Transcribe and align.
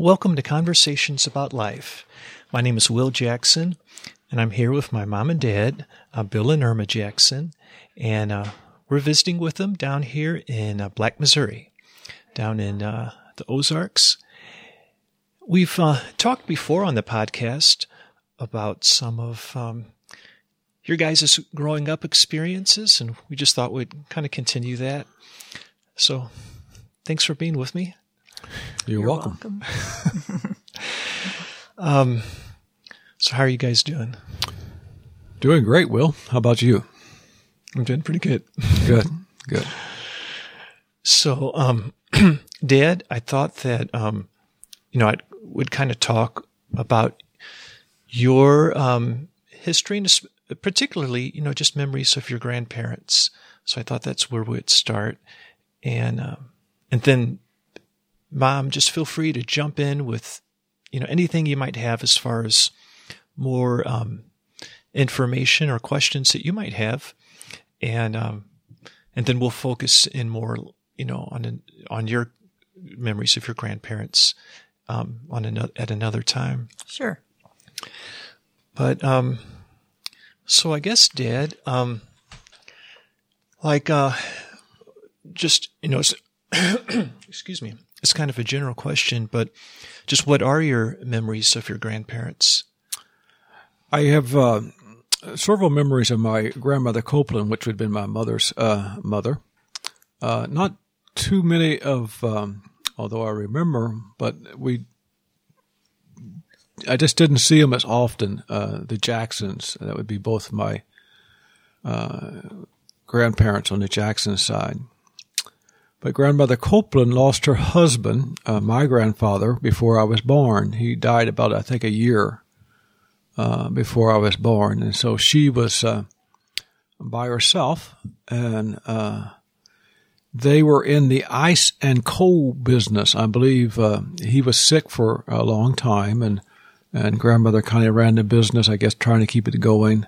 Welcome 0.00 0.36
to 0.36 0.42
Conversations 0.42 1.26
About 1.26 1.52
Life. 1.52 2.06
My 2.52 2.60
name 2.60 2.76
is 2.76 2.88
Will 2.88 3.10
Jackson, 3.10 3.76
and 4.30 4.40
I'm 4.40 4.52
here 4.52 4.70
with 4.70 4.92
my 4.92 5.04
mom 5.04 5.28
and 5.28 5.40
dad, 5.40 5.86
uh, 6.14 6.22
Bill 6.22 6.52
and 6.52 6.62
Irma 6.62 6.86
Jackson, 6.86 7.52
and 7.96 8.30
uh, 8.30 8.44
we're 8.88 9.00
visiting 9.00 9.38
with 9.38 9.56
them 9.56 9.74
down 9.74 10.04
here 10.04 10.44
in 10.46 10.80
uh, 10.80 10.88
Black, 10.90 11.18
Missouri, 11.18 11.72
down 12.32 12.60
in 12.60 12.80
uh, 12.80 13.10
the 13.38 13.44
Ozarks. 13.48 14.18
We've 15.44 15.76
uh, 15.80 15.98
talked 16.16 16.46
before 16.46 16.84
on 16.84 16.94
the 16.94 17.02
podcast 17.02 17.86
about 18.38 18.84
some 18.84 19.18
of 19.18 19.50
um, 19.56 19.86
your 20.84 20.96
guys' 20.96 21.40
growing 21.56 21.88
up 21.88 22.04
experiences, 22.04 23.00
and 23.00 23.16
we 23.28 23.34
just 23.34 23.56
thought 23.56 23.72
we'd 23.72 24.08
kind 24.10 24.24
of 24.24 24.30
continue 24.30 24.76
that. 24.76 25.08
So, 25.96 26.30
thanks 27.04 27.24
for 27.24 27.34
being 27.34 27.58
with 27.58 27.74
me. 27.74 27.96
You're, 28.86 29.00
You're 29.00 29.08
welcome. 29.08 29.62
welcome. 29.62 30.56
um, 31.78 32.22
so 33.18 33.34
how 33.34 33.42
are 33.42 33.48
you 33.48 33.58
guys 33.58 33.82
doing? 33.82 34.16
Doing 35.40 35.64
great, 35.64 35.90
Will. 35.90 36.14
How 36.30 36.38
about 36.38 36.62
you? 36.62 36.84
I'm 37.76 37.84
doing 37.84 38.02
pretty 38.02 38.20
good. 38.20 38.42
good. 38.86 39.06
Good. 39.46 39.66
So, 41.02 41.52
um, 41.54 41.92
Dad, 42.64 43.04
I 43.10 43.18
thought 43.20 43.56
that, 43.56 43.94
um, 43.94 44.28
you 44.90 45.00
know, 45.00 45.08
I 45.08 45.14
would 45.42 45.70
kind 45.70 45.90
of 45.90 46.00
talk 46.00 46.46
about 46.76 47.22
your, 48.08 48.76
um, 48.76 49.28
history 49.46 49.98
and 49.98 50.20
particularly, 50.62 51.30
you 51.34 51.40
know, 51.40 51.52
just 51.52 51.76
memories 51.76 52.16
of 52.16 52.30
your 52.30 52.38
grandparents. 52.38 53.30
So 53.64 53.80
I 53.80 53.84
thought 53.84 54.02
that's 54.02 54.30
where 54.30 54.42
we'd 54.42 54.70
start. 54.70 55.18
And, 55.82 56.20
um, 56.20 56.50
and 56.90 57.02
then 57.02 57.38
mom, 58.30 58.70
just 58.70 58.90
feel 58.90 59.04
free 59.04 59.32
to 59.32 59.42
jump 59.42 59.78
in 59.78 60.06
with, 60.06 60.40
you 60.90 61.00
know, 61.00 61.06
anything 61.08 61.46
you 61.46 61.56
might 61.56 61.76
have 61.76 62.02
as 62.02 62.16
far 62.16 62.44
as 62.44 62.70
more 63.36 63.86
um, 63.86 64.24
information 64.94 65.70
or 65.70 65.78
questions 65.78 66.30
that 66.30 66.44
you 66.44 66.52
might 66.52 66.74
have, 66.74 67.14
and 67.80 68.16
um, 68.16 68.44
and 69.14 69.26
then 69.26 69.38
we'll 69.38 69.50
focus 69.50 70.06
in 70.06 70.28
more, 70.28 70.56
you 70.96 71.04
know, 71.04 71.28
on 71.30 71.62
on 71.90 72.08
your 72.08 72.32
memories 72.76 73.36
of 73.36 73.46
your 73.46 73.54
grandparents 73.54 74.34
um, 74.88 75.20
on 75.30 75.44
another 75.44 75.72
at 75.76 75.90
another 75.90 76.22
time. 76.22 76.68
Sure. 76.86 77.20
But 78.74 79.02
um, 79.02 79.38
so 80.46 80.72
I 80.72 80.80
guess, 80.80 81.08
Dad, 81.08 81.54
um, 81.66 82.02
like 83.62 83.90
uh, 83.90 84.12
just 85.32 85.68
you 85.82 85.88
know, 85.88 86.02
excuse 87.28 87.62
me 87.62 87.74
it's 88.02 88.12
kind 88.12 88.30
of 88.30 88.38
a 88.38 88.44
general 88.44 88.74
question, 88.74 89.26
but 89.26 89.50
just 90.06 90.26
what 90.26 90.42
are 90.42 90.62
your 90.62 90.96
memories 91.04 91.56
of 91.56 91.68
your 91.68 91.78
grandparents? 91.78 92.64
I 93.90 94.02
have 94.02 94.36
uh, 94.36 94.60
several 95.34 95.70
memories 95.70 96.10
of 96.10 96.20
my 96.20 96.48
grandmother 96.48 97.02
Copeland, 97.02 97.50
which 97.50 97.66
would 97.66 97.72
have 97.74 97.78
been 97.78 97.90
my 97.90 98.06
mother's 98.06 98.52
uh, 98.56 98.96
mother. 99.02 99.40
Uh, 100.20 100.46
not 100.48 100.76
too 101.14 101.42
many 101.42 101.80
of, 101.80 102.22
um, 102.22 102.62
although 102.96 103.22
I 103.22 103.30
remember, 103.30 103.94
but 104.18 104.58
we. 104.58 104.84
I 106.86 106.96
just 106.96 107.16
didn't 107.16 107.38
see 107.38 107.60
them 107.60 107.74
as 107.74 107.84
often. 107.84 108.44
Uh, 108.48 108.80
the 108.84 108.98
Jacksons, 108.98 109.76
that 109.80 109.96
would 109.96 110.06
be 110.06 110.18
both 110.18 110.52
my 110.52 110.82
uh, 111.84 112.42
grandparents 113.06 113.72
on 113.72 113.80
the 113.80 113.88
Jackson 113.88 114.36
side. 114.36 114.78
But 116.00 116.14
grandmother 116.14 116.56
Copeland 116.56 117.12
lost 117.12 117.46
her 117.46 117.54
husband, 117.54 118.38
uh, 118.46 118.60
my 118.60 118.86
grandfather, 118.86 119.54
before 119.54 119.98
I 119.98 120.04
was 120.04 120.20
born. 120.20 120.72
He 120.72 120.94
died 120.94 121.26
about, 121.26 121.52
I 121.52 121.60
think, 121.60 121.82
a 121.82 121.90
year 121.90 122.42
uh, 123.36 123.68
before 123.68 124.12
I 124.12 124.16
was 124.16 124.36
born. 124.36 124.82
And 124.82 124.94
so 124.94 125.16
she 125.16 125.50
was 125.50 125.82
uh, 125.82 126.04
by 127.00 127.26
herself, 127.26 127.96
and 128.28 128.78
uh, 128.86 129.30
they 130.32 130.62
were 130.62 130.84
in 130.84 131.08
the 131.08 131.24
ice 131.24 131.72
and 131.82 132.04
coal 132.04 132.52
business. 132.52 133.16
I 133.16 133.26
believe 133.26 133.76
uh, 133.78 134.02
he 134.22 134.40
was 134.40 134.60
sick 134.60 134.90
for 134.90 135.24
a 135.26 135.42
long 135.42 135.74
time, 135.74 136.22
and, 136.22 136.40
and 136.92 137.18
grandmother 137.18 137.60
kind 137.62 137.86
of 137.86 137.96
ran 137.96 138.14
the 138.14 138.24
business, 138.24 138.68
I 138.68 138.76
guess, 138.76 138.94
trying 138.94 139.20
to 139.20 139.26
keep 139.26 139.48
it 139.48 139.58
going. 139.58 140.06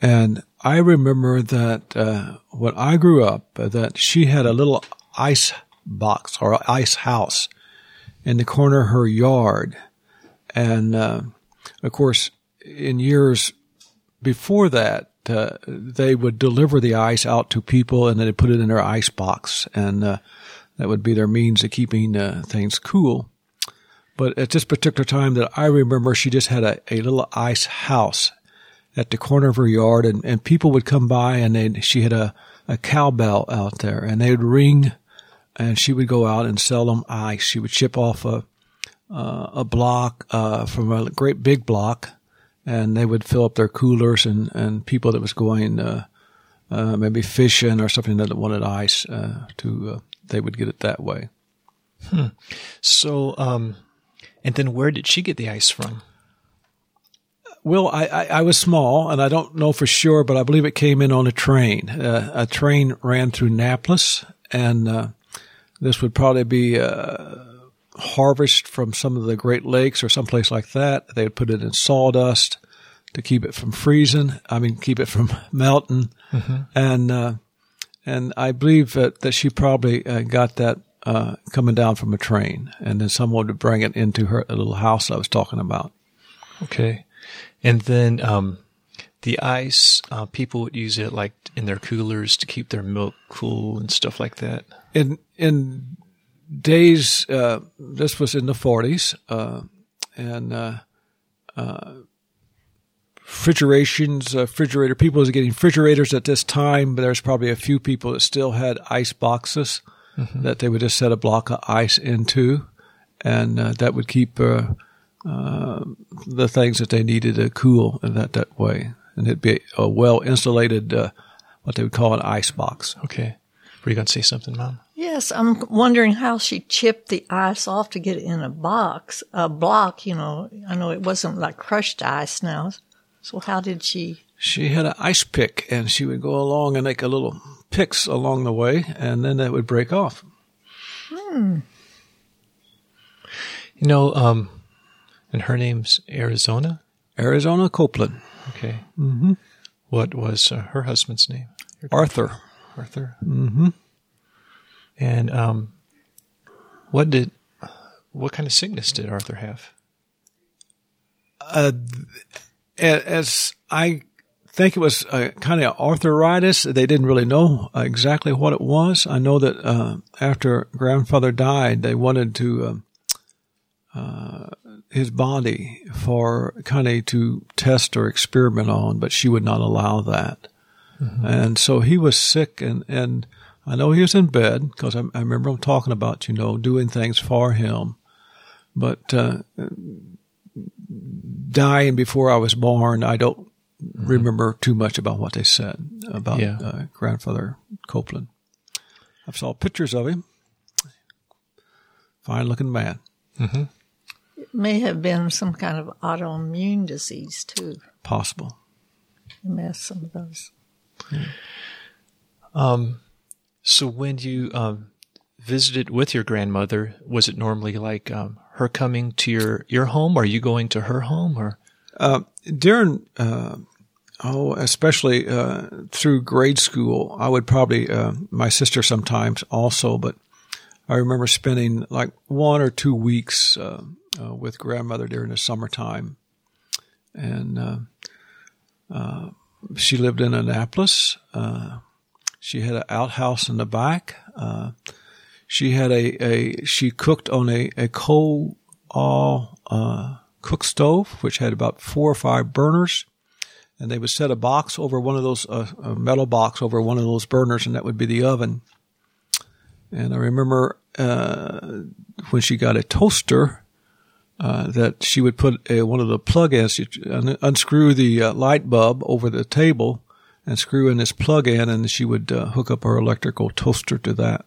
And 0.00 0.44
I 0.62 0.76
remember 0.78 1.42
that 1.42 1.96
uh, 1.96 2.38
when 2.50 2.74
I 2.76 2.96
grew 2.96 3.24
up, 3.24 3.54
that 3.54 3.98
she 3.98 4.26
had 4.26 4.46
a 4.46 4.52
little 4.52 4.84
ice 5.20 5.52
box 5.86 6.38
or 6.40 6.58
ice 6.70 6.94
house 6.96 7.48
in 8.24 8.36
the 8.36 8.44
corner 8.44 8.82
of 8.82 8.88
her 8.88 9.06
yard. 9.06 9.76
And, 10.54 10.94
uh, 10.94 11.22
of 11.82 11.92
course, 11.92 12.30
in 12.64 12.98
years 12.98 13.52
before 14.22 14.68
that, 14.68 15.10
uh, 15.28 15.58
they 15.66 16.14
would 16.14 16.38
deliver 16.38 16.80
the 16.80 16.94
ice 16.94 17.24
out 17.24 17.50
to 17.50 17.62
people 17.62 18.08
and 18.08 18.18
then 18.18 18.26
they 18.26 18.32
put 18.32 18.50
it 18.50 18.60
in 18.60 18.68
their 18.68 18.82
ice 18.82 19.10
box. 19.10 19.68
And, 19.74 20.02
uh, 20.02 20.18
that 20.76 20.88
would 20.88 21.02
be 21.02 21.12
their 21.12 21.26
means 21.26 21.62
of 21.62 21.70
keeping 21.70 22.16
uh, 22.16 22.42
things 22.46 22.78
cool. 22.78 23.28
But 24.16 24.38
at 24.38 24.50
this 24.50 24.64
particular 24.64 25.04
time 25.04 25.34
that 25.34 25.50
I 25.56 25.66
remember, 25.66 26.14
she 26.14 26.30
just 26.30 26.48
had 26.48 26.64
a, 26.64 26.80
a 26.90 27.02
little 27.02 27.28
ice 27.32 27.66
house 27.66 28.32
at 28.96 29.10
the 29.10 29.18
corner 29.18 29.48
of 29.48 29.56
her 29.56 29.66
yard 29.66 30.04
and, 30.06 30.24
and 30.24 30.42
people 30.42 30.70
would 30.72 30.84
come 30.84 31.06
by 31.06 31.36
and 31.36 31.84
she 31.84 32.02
had 32.02 32.12
a, 32.12 32.34
a 32.66 32.76
cowbell 32.76 33.44
out 33.50 33.78
there 33.78 33.98
and 33.98 34.20
they 34.20 34.30
would 34.30 34.42
ring 34.42 34.92
and 35.60 35.78
she 35.78 35.92
would 35.92 36.08
go 36.08 36.26
out 36.26 36.46
and 36.46 36.58
sell 36.58 36.86
them 36.86 37.04
ice. 37.06 37.42
She 37.42 37.60
would 37.60 37.70
ship 37.70 37.98
off 37.98 38.24
a 38.24 38.44
uh, 39.10 39.50
a 39.54 39.64
block 39.64 40.26
uh, 40.30 40.64
from 40.66 40.90
a 40.90 41.10
great 41.10 41.42
big 41.42 41.66
block, 41.66 42.10
and 42.64 42.96
they 42.96 43.04
would 43.04 43.24
fill 43.24 43.44
up 43.44 43.56
their 43.56 43.68
coolers 43.68 44.24
and 44.24 44.50
and 44.54 44.86
people 44.86 45.12
that 45.12 45.20
was 45.20 45.34
going 45.34 45.78
uh, 45.78 46.04
uh 46.70 46.96
maybe 46.96 47.20
fishing 47.20 47.80
or 47.80 47.88
something 47.88 48.16
that 48.16 48.34
wanted 48.34 48.62
ice 48.62 49.04
uh, 49.06 49.46
to 49.58 49.90
uh, 49.90 49.98
they 50.24 50.40
would 50.40 50.56
get 50.56 50.68
it 50.68 50.80
that 50.80 51.00
way. 51.00 51.28
Hmm. 52.08 52.28
So, 52.80 53.34
um, 53.36 53.76
and 54.42 54.54
then 54.54 54.72
where 54.72 54.90
did 54.90 55.06
she 55.06 55.20
get 55.20 55.36
the 55.36 55.50
ice 55.50 55.68
from? 55.68 56.00
Well, 57.62 57.88
I, 57.88 58.06
I, 58.06 58.24
I, 58.24 58.40
was 58.40 58.56
small, 58.56 59.10
and 59.10 59.20
I 59.20 59.28
don't 59.28 59.54
know 59.54 59.72
for 59.72 59.86
sure, 59.86 60.24
but 60.24 60.38
I 60.38 60.44
believe 60.44 60.64
it 60.64 60.74
came 60.74 61.02
in 61.02 61.12
on 61.12 61.26
a 61.26 61.32
train. 61.32 61.90
Uh, 61.90 62.30
a 62.32 62.46
train 62.46 62.96
ran 63.02 63.30
through 63.30 63.48
Annapolis, 63.48 64.24
and 64.50 64.88
uh, 64.88 65.08
this 65.80 66.02
would 66.02 66.14
probably 66.14 66.44
be 66.44 66.78
uh, 66.78 67.36
harvest 67.96 68.68
from 68.68 68.92
some 68.92 69.16
of 69.16 69.24
the 69.24 69.36
Great 69.36 69.64
Lakes 69.64 70.04
or 70.04 70.08
someplace 70.08 70.50
like 70.50 70.72
that. 70.72 71.14
They 71.14 71.24
would 71.24 71.36
put 71.36 71.50
it 71.50 71.62
in 71.62 71.72
sawdust 71.72 72.58
to 73.14 73.22
keep 73.22 73.44
it 73.44 73.54
from 73.54 73.72
freezing. 73.72 74.34
I 74.48 74.58
mean, 74.58 74.76
keep 74.76 75.00
it 75.00 75.08
from 75.08 75.32
melting. 75.52 76.10
Mm-hmm. 76.32 76.56
And 76.74 77.10
uh, 77.10 77.34
and 78.06 78.32
I 78.36 78.52
believe 78.52 78.94
that, 78.94 79.20
that 79.20 79.32
she 79.32 79.50
probably 79.50 80.04
uh, 80.06 80.22
got 80.22 80.56
that 80.56 80.78
uh, 81.04 81.36
coming 81.52 81.74
down 81.74 81.96
from 81.96 82.12
a 82.14 82.18
train, 82.18 82.72
and 82.78 83.00
then 83.00 83.08
someone 83.08 83.46
would 83.46 83.58
bring 83.58 83.82
it 83.82 83.96
into 83.96 84.26
her 84.26 84.44
little 84.48 84.74
house 84.74 85.10
I 85.10 85.16
was 85.16 85.28
talking 85.28 85.60
about. 85.60 85.92
Okay, 86.62 87.06
and 87.62 87.80
then 87.82 88.20
um, 88.22 88.58
the 89.22 89.40
ice, 89.40 90.02
uh, 90.10 90.26
people 90.26 90.62
would 90.62 90.76
use 90.76 90.98
it 90.98 91.12
like 91.12 91.32
in 91.56 91.66
their 91.66 91.78
coolers 91.78 92.36
to 92.38 92.46
keep 92.46 92.68
their 92.68 92.82
milk 92.82 93.14
cool 93.28 93.78
and 93.78 93.90
stuff 93.90 94.20
like 94.20 94.36
that. 94.36 94.64
In 94.94 95.18
in 95.36 95.96
days, 96.60 97.28
uh, 97.28 97.60
this 97.78 98.18
was 98.18 98.34
in 98.34 98.46
the 98.46 98.54
forties, 98.54 99.14
uh, 99.28 99.62
and 100.16 100.52
uh, 100.52 100.78
uh, 101.56 101.92
refrigerations, 103.20 104.34
uh, 104.34 104.40
refrigerator. 104.40 104.94
People 104.94 105.20
was 105.20 105.30
getting 105.30 105.50
refrigerators 105.50 106.12
at 106.12 106.24
this 106.24 106.42
time, 106.42 106.94
but 106.94 107.02
there's 107.02 107.20
probably 107.20 107.50
a 107.50 107.56
few 107.56 107.78
people 107.78 108.12
that 108.12 108.20
still 108.20 108.52
had 108.52 108.78
ice 108.88 109.12
boxes 109.12 109.82
mm-hmm. 110.18 110.42
that 110.42 110.58
they 110.58 110.68
would 110.68 110.80
just 110.80 110.96
set 110.96 111.12
a 111.12 111.16
block 111.16 111.50
of 111.50 111.60
ice 111.68 111.98
into, 111.98 112.66
and 113.20 113.58
that 113.58 113.94
would 113.94 114.08
keep. 114.08 114.36
the 116.26 116.48
things 116.48 116.78
that 116.78 116.88
they 116.88 117.02
needed 117.02 117.34
to 117.34 117.50
cool 117.50 118.00
in 118.02 118.14
that, 118.14 118.32
that 118.32 118.58
way 118.58 118.94
and 119.20 119.28
it'd 119.28 119.40
be 119.40 119.60
a 119.76 119.88
well 119.88 120.20
insulated, 120.20 120.94
uh, 120.94 121.10
what 121.62 121.76
they 121.76 121.82
would 121.82 121.92
call 121.92 122.14
an 122.14 122.22
ice 122.22 122.50
box. 122.50 122.96
Okay. 123.04 123.36
Were 123.84 123.90
you 123.90 123.96
going 123.96 124.06
to 124.06 124.12
say 124.12 124.22
something, 124.22 124.56
Mom? 124.56 124.80
Yes, 124.94 125.32
I'm 125.32 125.64
wondering 125.70 126.12
how 126.12 126.36
she 126.36 126.60
chipped 126.60 127.08
the 127.08 127.24
ice 127.30 127.66
off 127.66 127.90
to 127.90 127.98
get 127.98 128.18
it 128.18 128.24
in 128.24 128.40
a 128.40 128.50
box, 128.50 129.22
a 129.32 129.48
block. 129.48 130.04
You 130.04 130.14
know, 130.14 130.50
I 130.68 130.74
know 130.76 130.90
it 130.90 131.02
wasn't 131.02 131.38
like 131.38 131.56
crushed 131.56 132.02
ice 132.02 132.42
now. 132.42 132.72
So 133.22 133.40
how 133.40 133.60
did 133.60 133.82
she? 133.82 134.22
She 134.36 134.68
had 134.68 134.86
an 134.86 134.94
ice 134.98 135.24
pick, 135.24 135.66
and 135.70 135.90
she 135.90 136.04
would 136.04 136.20
go 136.20 136.34
along 136.34 136.76
and 136.76 136.84
make 136.84 137.02
a 137.02 137.08
little 137.08 137.40
picks 137.70 138.06
along 138.06 138.44
the 138.44 138.52
way, 138.52 138.84
and 138.96 139.24
then 139.24 139.38
that 139.38 139.52
would 139.52 139.66
break 139.66 139.92
off. 139.92 140.24
Hmm. 141.10 141.60
You 143.74 143.86
know, 143.86 144.14
um, 144.14 144.50
and 145.32 145.42
her 145.42 145.56
name's 145.56 146.00
Arizona. 146.10 146.82
Arizona 147.18 147.68
Copeland. 147.70 148.20
Okay. 148.50 148.80
Mm-hmm. 148.98 149.32
What 149.88 150.14
was 150.14 150.52
uh, 150.52 150.62
her 150.72 150.82
husband's 150.82 151.28
name? 151.28 151.48
Arthur. 151.90 152.36
Arthur. 152.80 153.16
Mm-hmm. 153.22 153.68
And 154.98 155.30
um, 155.30 155.72
what 156.90 157.10
did 157.10 157.30
what 158.12 158.32
kind 158.32 158.46
of 158.46 158.52
sickness 158.52 158.90
did 158.90 159.08
Arthur 159.08 159.36
have? 159.36 159.70
Uh, 161.40 161.72
as 162.78 163.54
I 163.70 164.02
think 164.48 164.76
it 164.76 164.80
was 164.80 165.04
a 165.12 165.30
kind 165.30 165.62
of 165.62 165.78
arthritis. 165.78 166.64
They 166.64 166.86
didn't 166.86 167.06
really 167.06 167.24
know 167.24 167.70
exactly 167.74 168.32
what 168.32 168.52
it 168.52 168.60
was. 168.60 169.06
I 169.06 169.18
know 169.18 169.38
that 169.38 169.56
uh, 169.64 169.98
after 170.20 170.68
grandfather 170.76 171.32
died, 171.32 171.82
they 171.82 171.94
wanted 171.94 172.34
to 172.36 172.82
uh, 173.94 173.98
uh, 173.98 174.50
his 174.90 175.10
body 175.10 175.82
for 175.94 176.54
of 176.64 177.00
to 177.02 177.44
test 177.56 177.96
or 177.96 178.06
experiment 178.08 178.70
on, 178.70 178.98
but 178.98 179.12
she 179.12 179.28
would 179.28 179.44
not 179.44 179.60
allow 179.60 180.00
that. 180.00 180.48
Mm-hmm. 181.00 181.24
And 181.24 181.58
so 181.58 181.80
he 181.80 181.96
was 181.96 182.18
sick, 182.18 182.60
and 182.60 182.84
and 182.88 183.26
I 183.66 183.76
know 183.76 183.92
he 183.92 184.02
was 184.02 184.14
in 184.14 184.26
bed 184.26 184.70
because 184.70 184.94
I, 184.94 185.02
I, 185.14 185.20
remember 185.20 185.50
him 185.50 185.58
talking 185.58 185.92
about 185.92 186.28
you 186.28 186.34
know 186.34 186.56
doing 186.56 186.88
things 186.88 187.18
for 187.18 187.52
him, 187.52 187.96
but 188.76 189.14
uh, 189.14 189.38
dying 191.50 191.96
before 191.96 192.30
I 192.30 192.36
was 192.36 192.54
born. 192.54 193.02
I 193.02 193.16
don't 193.16 193.50
mm-hmm. 193.82 194.06
remember 194.06 194.56
too 194.60 194.74
much 194.74 194.98
about 194.98 195.18
what 195.18 195.32
they 195.32 195.42
said 195.42 195.78
about 196.08 196.40
yeah. 196.40 196.58
uh, 196.62 196.82
grandfather 196.92 197.56
Copeland. 197.88 198.28
I 199.26 199.32
saw 199.32 199.54
pictures 199.54 199.94
of 199.94 200.08
him. 200.08 200.24
Fine 202.22 202.46
looking 202.46 202.72
man. 202.72 202.98
Mm-hmm. 203.38 203.64
It 204.36 204.54
may 204.54 204.80
have 204.80 205.00
been 205.00 205.30
some 205.30 205.54
kind 205.54 205.78
of 205.78 205.98
autoimmune 206.02 206.86
disease 206.86 207.44
too. 207.44 207.76
Possible. 208.02 208.58
It 209.44 209.48
may 209.48 209.62
have 209.62 209.76
some 209.76 210.04
of 210.04 210.12
those. 210.12 210.52
Um, 212.54 213.00
so 213.62 213.86
when 213.86 214.18
you 214.18 214.50
um, 214.54 214.90
visited 215.38 215.90
with 215.90 216.14
your 216.14 216.24
grandmother, 216.24 216.96
was 217.06 217.28
it 217.28 217.36
normally 217.36 217.74
like 217.74 218.10
um, 218.10 218.38
her 218.54 218.68
coming 218.68 219.12
to 219.12 219.30
your 219.30 219.64
your 219.68 219.86
home? 219.86 220.16
Or 220.16 220.22
are 220.22 220.26
you 220.26 220.40
going 220.40 220.68
to 220.70 220.82
her 220.82 221.02
home? 221.02 221.38
Or 221.38 221.58
uh, 221.98 222.20
during 222.58 223.06
uh, 223.16 223.56
oh, 224.24 224.54
especially 224.54 225.28
uh, 225.28 225.68
through 225.90 226.22
grade 226.22 226.58
school, 226.58 227.16
I 227.18 227.28
would 227.28 227.46
probably 227.46 227.88
uh, 227.88 228.12
my 228.30 228.48
sister 228.48 228.82
sometimes 228.82 229.42
also, 229.50 229.98
but 229.98 230.16
I 230.88 230.96
remember 230.96 231.26
spending 231.26 231.86
like 231.90 232.10
one 232.26 232.60
or 232.60 232.70
two 232.70 232.94
weeks 232.94 233.56
uh, 233.56 233.82
uh, 234.20 234.34
with 234.34 234.58
grandmother 234.58 235.06
during 235.06 235.30
the 235.30 235.36
summertime, 235.36 236.16
and 237.14 237.86
she 239.76 239.96
lived 239.96 240.20
in 240.20 240.34
Annapolis. 240.34 241.18
she 242.38 242.60
had 242.60 242.76
an 242.76 242.84
outhouse 242.88 243.48
in 243.48 243.56
the 243.56 243.66
back. 243.66 244.16
she 245.46 245.72
had 245.72 245.90
a, 245.90 246.24
a 246.24 246.64
she 246.64 246.90
cooked 246.90 247.28
on 247.28 247.48
a, 247.48 247.70
a 247.76 247.88
coal 247.88 248.56
all 248.90 249.58
cook 250.42 250.64
stove, 250.64 251.22
which 251.22 251.38
had 251.38 251.52
about 251.52 251.80
four 251.80 252.10
or 252.10 252.14
five 252.14 252.52
burners. 252.52 253.06
And 253.78 253.90
they 253.90 253.98
would 253.98 254.10
set 254.10 254.30
a 254.30 254.36
box 254.36 254.78
over 254.78 255.00
one 255.00 255.16
of 255.16 255.22
those, 255.22 255.48
uh, 255.48 255.66
a 255.82 255.94
metal 255.94 256.26
box 256.26 256.60
over 256.60 256.82
one 256.82 256.98
of 256.98 257.04
those 257.04 257.24
burners, 257.24 257.64
and 257.66 257.74
that 257.74 257.84
would 257.84 257.96
be 257.96 258.06
the 258.06 258.24
oven. 258.24 258.60
And 259.90 260.12
I 260.12 260.18
remember 260.18 260.78
uh, 260.98 261.84
when 262.28 262.42
she 262.42 262.56
got 262.56 262.76
a 262.76 262.82
toaster, 262.82 263.64
uh, 264.40 264.66
that 264.68 265.02
she 265.02 265.20
would 265.20 265.36
put 265.36 265.60
a, 265.70 265.82
one 265.82 266.00
of 266.00 266.08
the 266.08 266.18
plug-ins, 266.18 266.80
unscrew 267.42 267.94
the 267.94 268.22
uh, 268.22 268.32
light 268.32 268.68
bulb 268.68 269.02
over 269.06 269.30
the 269.30 269.44
table 269.44 270.02
and 270.46 270.58
screw 270.58 270.88
in 270.88 270.96
this 270.96 271.12
plug-in, 271.12 271.68
and 271.68 271.90
she 271.90 272.04
would 272.04 272.32
uh, 272.32 272.46
hook 272.46 272.70
up 272.70 272.82
her 272.82 272.96
electrical 272.96 273.50
toaster 273.50 273.98
to 273.98 274.12
that. 274.14 274.44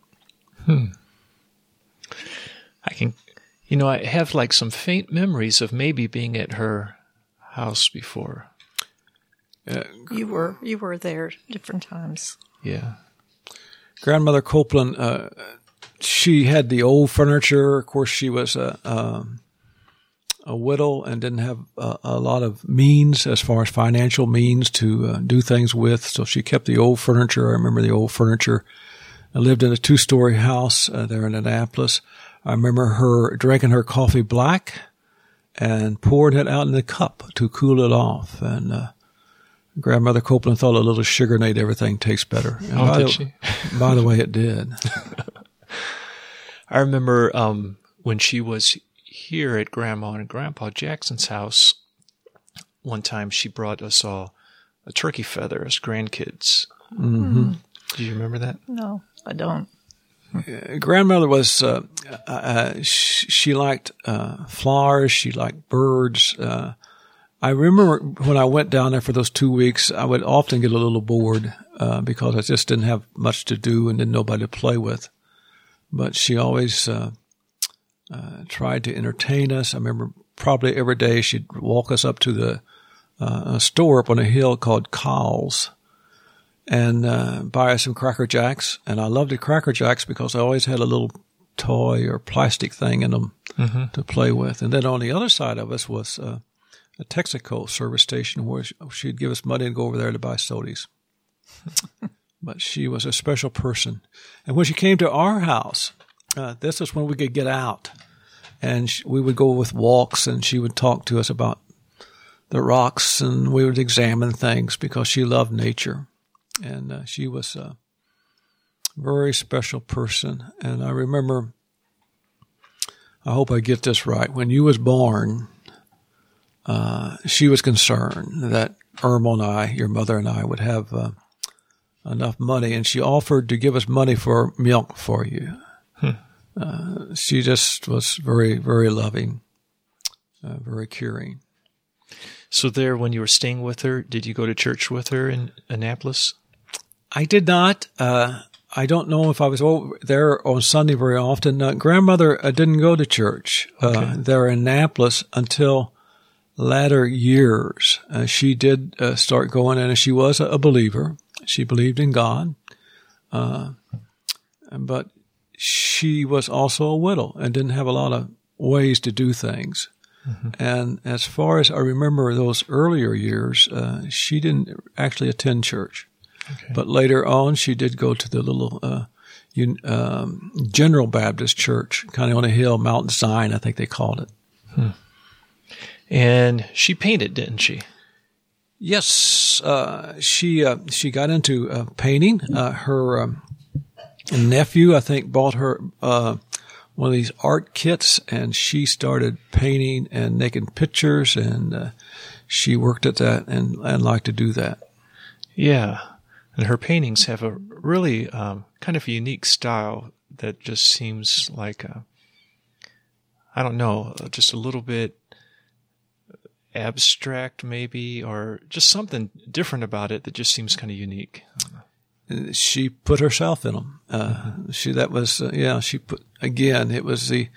Hmm. 0.66 0.86
I 2.84 2.94
can 2.94 3.14
you 3.74 3.78
know, 3.78 3.88
I 3.88 4.04
have 4.04 4.36
like 4.36 4.54
some 4.54 4.70
faint 4.70 5.12
memories 5.12 5.60
of 5.60 5.74
maybe 5.74 6.06
being 6.06 6.38
at 6.38 6.54
her 6.54 6.96
house 7.40 7.90
before. 7.90 8.52
Uh, 9.68 9.86
you 10.12 10.28
were 10.28 10.58
you 10.62 10.78
were 10.78 10.96
there 10.96 11.32
different 11.50 11.82
times. 11.82 12.38
Yeah. 12.62 12.96
Grandmother 14.02 14.44
Copeland, 14.44 14.98
uh, 14.98 15.30
she 16.00 16.44
had 16.44 16.70
the 16.70 16.84
old 16.84 17.10
furniture. 17.10 17.80
Of 17.80 17.88
course, 17.88 18.10
she 18.10 18.30
was 18.30 18.56
a 18.56 18.78
um, 18.86 19.40
a 20.46 20.56
widow 20.56 21.02
and 21.04 21.22
didn't 21.22 21.40
have 21.40 21.60
a, 21.78 21.98
a, 22.04 22.20
lot 22.20 22.44
of 22.44 22.68
means 22.68 23.26
as 23.26 23.40
far 23.40 23.62
as 23.62 23.70
financial 23.70 24.28
means 24.28 24.70
to 24.70 25.08
uh, 25.08 25.18
do 25.20 25.42
things 25.42 25.74
with. 25.74 26.06
So 26.06 26.26
she 26.26 26.44
kept 26.44 26.66
the 26.66 26.78
old 26.78 27.00
furniture. 27.00 27.50
I 27.50 27.54
remember 27.54 27.82
the 27.82 27.92
old 27.92 28.12
furniture. 28.12 28.66
I 29.34 29.40
lived 29.40 29.64
in 29.64 29.72
a 29.72 29.78
two 29.78 29.98
story 29.98 30.36
house 30.36 30.90
uh, 30.90 31.06
there 31.06 31.26
in 31.26 31.34
Annapolis. 31.34 32.02
I 32.46 32.52
remember 32.52 32.86
her 32.86 33.36
drinking 33.38 33.72
her 33.72 33.84
coffee 33.84 34.22
black 34.22 34.82
and 35.56 36.02
pouring 36.02 36.38
it 36.38 36.48
out 36.48 36.68
in 36.68 36.74
the 36.74 36.84
cup 36.84 37.24
to 37.36 37.48
cool 37.48 37.80
it 37.80 37.92
off. 37.92 38.42
And 38.42 38.74
uh, 38.74 38.88
grandmother 39.80 40.22
Copeland 40.22 40.60
thought 40.60 40.76
a 40.76 40.80
little 40.80 41.04
sugar 41.04 41.40
made 41.40 41.58
everything 41.58 41.98
taste 41.98 42.30
better. 42.30 42.60
And 42.64 42.80
oh, 42.80 42.88
by, 42.88 42.98
did 42.98 43.08
the, 43.08 43.12
she? 43.12 43.34
by 43.80 43.96
the 43.96 44.04
way, 44.04 44.20
it 44.20 44.32
did. 44.32 44.72
I 46.70 46.80
remember 46.80 47.36
um, 47.36 47.78
when 48.02 48.20
she 48.20 48.42
was 48.42 48.78
here 49.24 49.58
at 49.58 49.72
Grandma 49.72 50.14
and 50.14 50.28
Grandpa 50.28 50.70
Jackson's 50.70 51.28
house. 51.28 51.74
One 52.82 53.02
time, 53.02 53.30
she 53.30 53.50
brought 53.50 53.82
us 53.82 54.04
all 54.04 54.36
a 54.86 54.92
turkey 54.92 55.24
feather 55.24 55.66
as 55.66 55.80
grandkids. 55.80 56.68
Mm-hmm. 56.94 57.54
Do 57.96 58.04
you 58.04 58.14
remember 58.14 58.40
that? 58.40 58.58
No, 58.68 59.02
I 59.26 59.34
don't 59.34 59.68
grandmother 60.80 61.28
was 61.28 61.62
uh, 61.62 61.82
uh, 62.28 62.32
uh 62.32 62.74
she 62.82 63.54
liked 63.54 63.92
uh, 64.06 64.46
flowers. 64.46 65.12
She 65.12 65.32
liked 65.32 65.70
birds. 65.70 66.36
Uh, 66.38 66.74
I 67.42 67.50
remember 67.50 68.00
when 68.00 68.38
I 68.38 68.46
went 68.46 68.70
down 68.70 68.94
there 68.94 69.02
for 69.02 69.12
those 69.12 69.30
two 69.30 69.52
weeks, 69.52 69.92
I 69.92 70.06
would 70.06 70.24
often 70.24 70.62
get 70.62 70.72
a 70.72 70.78
little 70.78 71.02
bored 71.02 71.54
uh, 71.78 72.02
because 72.02 72.36
I 72.36 72.42
just 72.42 72.68
didn't 72.68 72.86
have 72.86 73.06
much 73.16 73.46
to 73.46 73.58
do 73.58 73.90
and 73.90 74.00
didn't 74.00 74.14
nobody 74.14 74.44
to 74.44 74.48
play 74.48 74.78
with. 74.78 75.10
But 75.92 76.16
she 76.16 76.38
always 76.38 76.88
tried 78.48 78.84
to 78.86 78.96
entertain 78.96 79.52
us. 79.52 79.74
I 79.74 79.78
remember 79.78 80.12
probably 80.36 80.76
every 80.76 80.96
day 80.96 81.22
she'd 81.22 81.46
walk 81.54 81.92
us 81.92 82.04
up 82.06 82.20
to 82.20 82.32
the 82.32 82.62
a 83.20 83.60
store 83.60 84.00
up 84.00 84.10
on 84.10 84.20
a 84.20 84.26
hill 84.26 84.58
called 84.58 84.92
Cowles 84.92 85.72
and 86.68 87.06
uh, 87.06 87.44
buy 87.44 87.74
us 87.74 87.84
some 87.84 87.94
Cracker 87.94 88.28
Jacks. 88.28 88.80
And 88.86 89.00
I 89.00 89.08
loved 89.08 89.32
the 89.32 89.38
Cracker 89.38 89.74
Jacks 89.74 90.06
because 90.06 90.36
I 90.36 90.40
always 90.40 90.66
had 90.66 90.80
a 90.80 90.86
little 90.86 91.12
toy 91.58 92.08
or 92.08 92.20
plastic 92.20 92.74
thing 92.74 93.02
in 93.02 93.12
them 93.12 93.34
mm-hmm. 93.58 93.86
to 93.94 94.04
play 94.04 94.32
with. 94.32 94.62
And 94.62 94.74
then 94.74 94.86
on 94.86 95.00
the 95.00 95.12
other 95.12 95.30
side 95.30 95.58
of 95.58 95.72
us 95.72 95.88
was 95.88 96.20
uh, 96.20 96.40
a 97.00 97.06
Texaco 97.06 97.70
service 97.70 98.02
station 98.02 98.46
where 98.46 98.64
she'd 98.92 99.20
give 99.20 99.32
us 99.32 99.46
money 99.46 99.66
and 99.66 99.76
go 99.76 99.84
over 99.84 99.98
there 99.98 100.12
to 100.12 100.20
buy 100.20 100.36
sodies. 100.36 100.88
but 102.42 102.62
she 102.62 102.88
was 102.88 103.06
a 103.06 103.14
special 103.14 103.50
person. 103.50 104.02
And 104.46 104.56
when 104.56 104.66
she 104.66 104.74
came 104.74 104.98
to 104.98 105.12
our 105.12 105.42
house, 105.42 105.94
uh, 106.36 106.56
this 106.60 106.82
is 106.82 106.96
when 106.96 107.08
we 107.08 107.16
could 107.16 107.34
get 107.34 107.48
out. 107.48 107.92
And 108.62 108.90
she, 108.90 109.04
we 109.06 109.20
would 109.20 109.36
go 109.36 109.52
with 109.52 109.74
walks, 109.74 110.28
and 110.28 110.44
she 110.44 110.60
would 110.60 110.76
talk 110.76 111.06
to 111.06 111.20
us 111.20 111.30
about 111.30 111.60
the 112.50 112.62
rocks, 112.62 113.20
and 113.20 113.52
we 113.52 113.66
would 113.66 113.78
examine 113.78 114.32
things 114.32 114.78
because 114.78 115.08
she 115.08 115.26
loved 115.26 115.52
nature 115.52 116.08
and 116.62 116.92
uh, 116.92 117.06
she 117.06 117.28
was 117.28 117.56
a 117.56 117.78
very 118.96 119.34
special 119.34 119.80
person. 119.80 120.52
And 120.62 120.84
I 120.84 120.92
remember, 120.92 121.54
I 123.26 123.34
hope 123.34 123.52
I 123.52 123.60
get 123.60 123.82
this 123.82 124.06
right. 124.06 124.30
When 124.30 124.50
you 124.50 124.64
was 124.64 124.78
born, 124.78 125.48
uh, 126.66 127.18
she 127.26 127.48
was 127.48 127.62
concerned 127.62 128.52
that 128.52 128.76
Irma 129.02 129.34
and 129.34 129.42
I, 129.42 129.66
your 129.72 129.88
mother 129.88 130.18
and 130.18 130.28
I, 130.28 130.44
would 130.44 130.60
have 130.60 130.94
uh, 130.94 131.12
enough 132.06 132.40
money, 132.40 132.74
and 132.74 132.86
she 132.86 133.02
offered 133.02 133.50
to 133.50 133.58
give 133.58 133.76
us 133.76 133.88
money 133.88 134.16
for 134.16 134.54
milk 134.58 134.96
for 134.96 135.26
you. 135.26 135.58
Uh, 136.56 137.16
she 137.16 137.42
just 137.42 137.88
was 137.88 138.18
very, 138.18 138.58
very 138.58 138.90
loving, 138.90 139.42
uh, 140.44 140.58
very 140.60 140.88
caring. 140.88 141.40
So, 142.50 142.70
there, 142.70 142.96
when 142.96 143.14
you 143.14 143.22
were 143.22 143.28
staying 143.28 143.64
with 143.64 143.82
her, 143.82 144.04
did 144.04 144.28
you 144.28 144.36
go 144.36 144.46
to 144.46 144.54
church 144.54 144.92
with 144.92 145.10
her 145.10 145.28
in 145.28 145.52
Annapolis? 145.68 146.36
I 147.12 147.26
did 147.26 147.48
not. 147.48 147.88
Uh, 147.98 148.42
I 148.76 148.86
don't 148.86 149.08
know 149.08 149.30
if 149.30 149.40
I 149.40 149.48
was 149.48 149.62
there 150.02 150.46
on 150.48 150.62
Sunday 150.62 150.96
very 150.96 151.18
often. 151.18 151.62
Uh, 151.62 151.74
grandmother 151.74 152.44
uh, 152.44 152.52
didn't 152.52 152.80
go 152.80 152.96
to 152.96 153.06
church 153.06 153.68
uh, 153.82 153.88
okay. 153.88 154.14
there 154.18 154.48
in 154.48 154.60
Annapolis 154.60 155.24
until 155.34 155.94
latter 156.58 157.06
years. 157.06 158.00
Uh, 158.10 158.26
she 158.26 158.56
did 158.56 158.96
uh, 159.00 159.16
start 159.16 159.52
going, 159.52 159.78
and 159.78 159.98
she 159.98 160.12
was 160.12 160.40
a, 160.40 160.58
believer. 160.58 161.18
She 161.46 161.64
believed 161.64 162.00
in 162.00 162.12
God, 162.12 162.56
but 163.32 165.08
she 165.58 166.26
was 166.26 166.50
also 166.50 166.86
a 166.86 166.98
widow 166.98 167.34
and 167.40 167.54
didn't 167.54 167.72
have 167.72 167.88
a 167.88 167.92
lot 167.92 168.14
of 168.14 168.30
ways 168.58 169.00
to 169.02 169.12
do 169.12 169.34
things. 169.34 169.90
Mm-hmm. 170.28 170.50
And 170.60 171.00
as 171.04 171.26
far 171.26 171.60
as 171.60 171.70
I 171.70 171.78
remember 171.78 172.34
those 172.34 172.64
earlier 172.70 173.14
years, 173.14 173.68
she 174.10 174.40
didn't 174.40 174.70
actually 174.98 175.30
attend 175.30 175.64
church. 175.64 176.08
Okay. 176.52 176.74
But 176.74 176.88
later 176.88 177.26
on, 177.26 177.56
she 177.56 177.76
did 177.76 177.98
go 177.98 178.14
to 178.14 178.30
the 178.30 178.42
little 178.42 178.80
uh, 178.84 179.06
Un- 179.58 179.78
um, 179.84 180.52
General 180.72 181.08
Baptist 181.08 181.58
Church, 181.58 182.06
kind 182.12 182.32
of 182.32 182.38
on 182.38 182.46
a 182.46 182.50
hill, 182.50 182.78
Mount 182.78 183.12
Zion, 183.12 183.54
I 183.54 183.58
think 183.60 183.76
they 183.76 183.86
called 183.86 184.22
it. 184.22 184.30
And 186.10 186.66
she 186.74 186.96
painted, 186.96 187.34
didn't 187.34 187.58
she? 187.58 187.82
Yes, 188.80 189.62
uh, 189.62 190.20
she 190.20 190.66
uh, 190.66 190.78
she 190.90 191.10
got 191.10 191.30
into 191.30 191.72
uh, 191.72 191.86
painting. 191.98 192.42
Uh, 192.54 192.72
her 192.72 193.22
um, 193.22 193.42
nephew, 194.32 194.96
I 194.96 195.00
think, 195.00 195.32
bought 195.32 195.56
her 195.56 195.82
uh, 196.02 196.38
one 196.96 197.10
of 197.10 197.14
these 197.14 197.32
art 197.42 197.74
kits, 197.74 198.20
and 198.28 198.56
she 198.56 198.86
started 198.86 199.38
painting 199.52 200.08
and 200.12 200.38
making 200.38 200.68
pictures, 200.68 201.36
and 201.36 201.74
uh, 201.74 201.90
she 202.48 202.76
worked 202.76 203.06
at 203.06 203.18
that 203.18 203.48
and, 203.48 203.76
and 203.78 204.02
liked 204.02 204.26
to 204.26 204.32
do 204.32 204.54
that. 204.54 204.80
Yeah. 205.56 206.00
And 206.56 206.68
her 206.68 206.78
paintings 206.78 207.26
have 207.26 207.42
a 207.42 207.52
really 207.52 208.30
um, 208.30 208.66
kind 208.80 208.96
of 208.96 209.08
unique 209.08 209.46
style 209.46 210.12
that 210.38 210.60
just 210.60 210.86
seems 210.92 211.50
like, 211.50 211.84
a, 211.84 212.06
I 213.56 213.64
don't 213.64 213.78
know, 213.78 214.16
just 214.32 214.54
a 214.54 214.58
little 214.58 214.82
bit 214.82 215.18
abstract, 216.76 217.64
maybe, 217.64 218.24
or 218.24 218.60
just 218.70 218.90
something 218.90 219.30
different 219.50 219.84
about 219.84 220.12
it 220.12 220.24
that 220.24 220.34
just 220.34 220.54
seems 220.54 220.76
kind 220.76 220.92
of 220.92 220.98
unique. 220.98 221.44
She 222.52 222.90
put 222.90 223.20
herself 223.20 223.66
in 223.66 223.74
them. 223.74 224.00
Uh, 224.10 224.52
She 224.72 224.92
that 224.94 225.12
was 225.12 225.42
uh, 225.42 225.52
yeah. 225.54 225.80
She 225.80 225.98
put 225.98 226.24
again. 226.42 226.92
It 226.92 227.04
was 227.04 227.30
the 227.30 227.50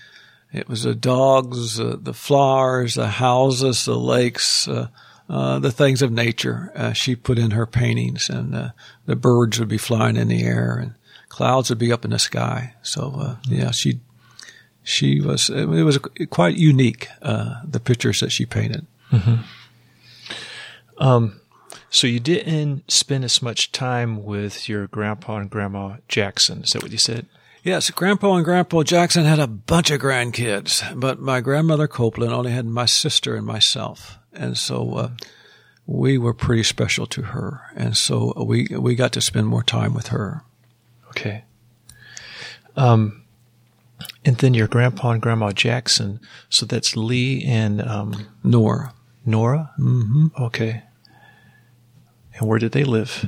it 0.52 0.68
was 0.68 0.82
the 0.84 0.94
dogs, 0.94 1.78
uh, 1.80 1.96
the 2.00 2.14
flowers, 2.14 2.94
the 2.94 3.08
houses, 3.08 3.84
the 3.84 3.96
lakes, 3.96 4.66
uh, 4.68 4.88
the 5.28 5.72
things 5.72 6.02
of 6.02 6.10
nature. 6.12 6.72
Uh, 6.74 6.92
she 6.92 7.14
put 7.16 7.38
in 7.38 7.50
her 7.50 7.66
paintings, 7.66 8.30
and 8.30 8.54
uh, 8.54 8.70
the 9.06 9.16
birds 9.16 9.58
would 9.58 9.68
be 9.68 9.78
flying 9.78 10.16
in 10.16 10.28
the 10.28 10.42
air, 10.42 10.76
and 10.76 10.94
clouds 11.28 11.68
would 11.68 11.78
be 11.78 11.92
up 11.92 12.04
in 12.04 12.10
the 12.10 12.18
sky. 12.18 12.74
So 12.82 13.14
uh, 13.18 13.36
yeah, 13.48 13.70
she 13.70 14.00
she 14.82 15.20
was 15.20 15.50
it 15.50 15.66
was 15.66 15.98
quite 16.30 16.56
unique. 16.56 17.08
The 17.20 17.80
pictures 17.82 18.20
that 18.20 18.30
she 18.32 18.46
painted. 18.46 18.86
So 21.90 22.06
you 22.06 22.20
didn't 22.20 22.90
spend 22.90 23.24
as 23.24 23.40
much 23.40 23.72
time 23.72 24.24
with 24.24 24.68
your 24.68 24.86
grandpa 24.86 25.36
and 25.36 25.50
grandma 25.50 25.96
Jackson. 26.08 26.62
Is 26.62 26.72
that 26.72 26.82
what 26.82 26.92
you 26.92 26.98
said? 26.98 27.26
Yes, 27.62 27.90
Grandpa 27.90 28.36
and 28.36 28.44
Grandpa 28.44 28.84
Jackson 28.84 29.24
had 29.24 29.40
a 29.40 29.48
bunch 29.48 29.90
of 29.90 30.00
grandkids, 30.00 30.84
but 31.00 31.18
my 31.18 31.40
grandmother 31.40 31.88
Copeland 31.88 32.32
only 32.32 32.52
had 32.52 32.64
my 32.64 32.86
sister 32.86 33.34
and 33.34 33.44
myself, 33.44 34.18
and 34.32 34.56
so 34.56 34.92
uh, 34.94 35.10
we 35.84 36.16
were 36.16 36.32
pretty 36.32 36.62
special 36.62 37.06
to 37.06 37.22
her, 37.22 37.62
and 37.74 37.96
so 37.96 38.32
we 38.44 38.68
we 38.70 38.94
got 38.94 39.10
to 39.14 39.20
spend 39.20 39.48
more 39.48 39.64
time 39.64 39.94
with 39.94 40.08
her. 40.08 40.44
Okay. 41.08 41.42
Um, 42.76 43.24
and 44.24 44.36
then 44.36 44.54
your 44.54 44.68
grandpa 44.68 45.10
and 45.10 45.22
grandma 45.22 45.50
Jackson. 45.50 46.20
So 46.48 46.66
that's 46.66 46.96
Lee 46.96 47.44
and 47.44 47.82
um, 47.82 48.28
Nora, 48.44 48.94
Nora. 49.24 49.72
Mm-hmm. 49.76 50.26
Okay. 50.38 50.84
And 52.38 52.48
where 52.48 52.58
did 52.58 52.72
they 52.72 52.84
live? 52.84 53.26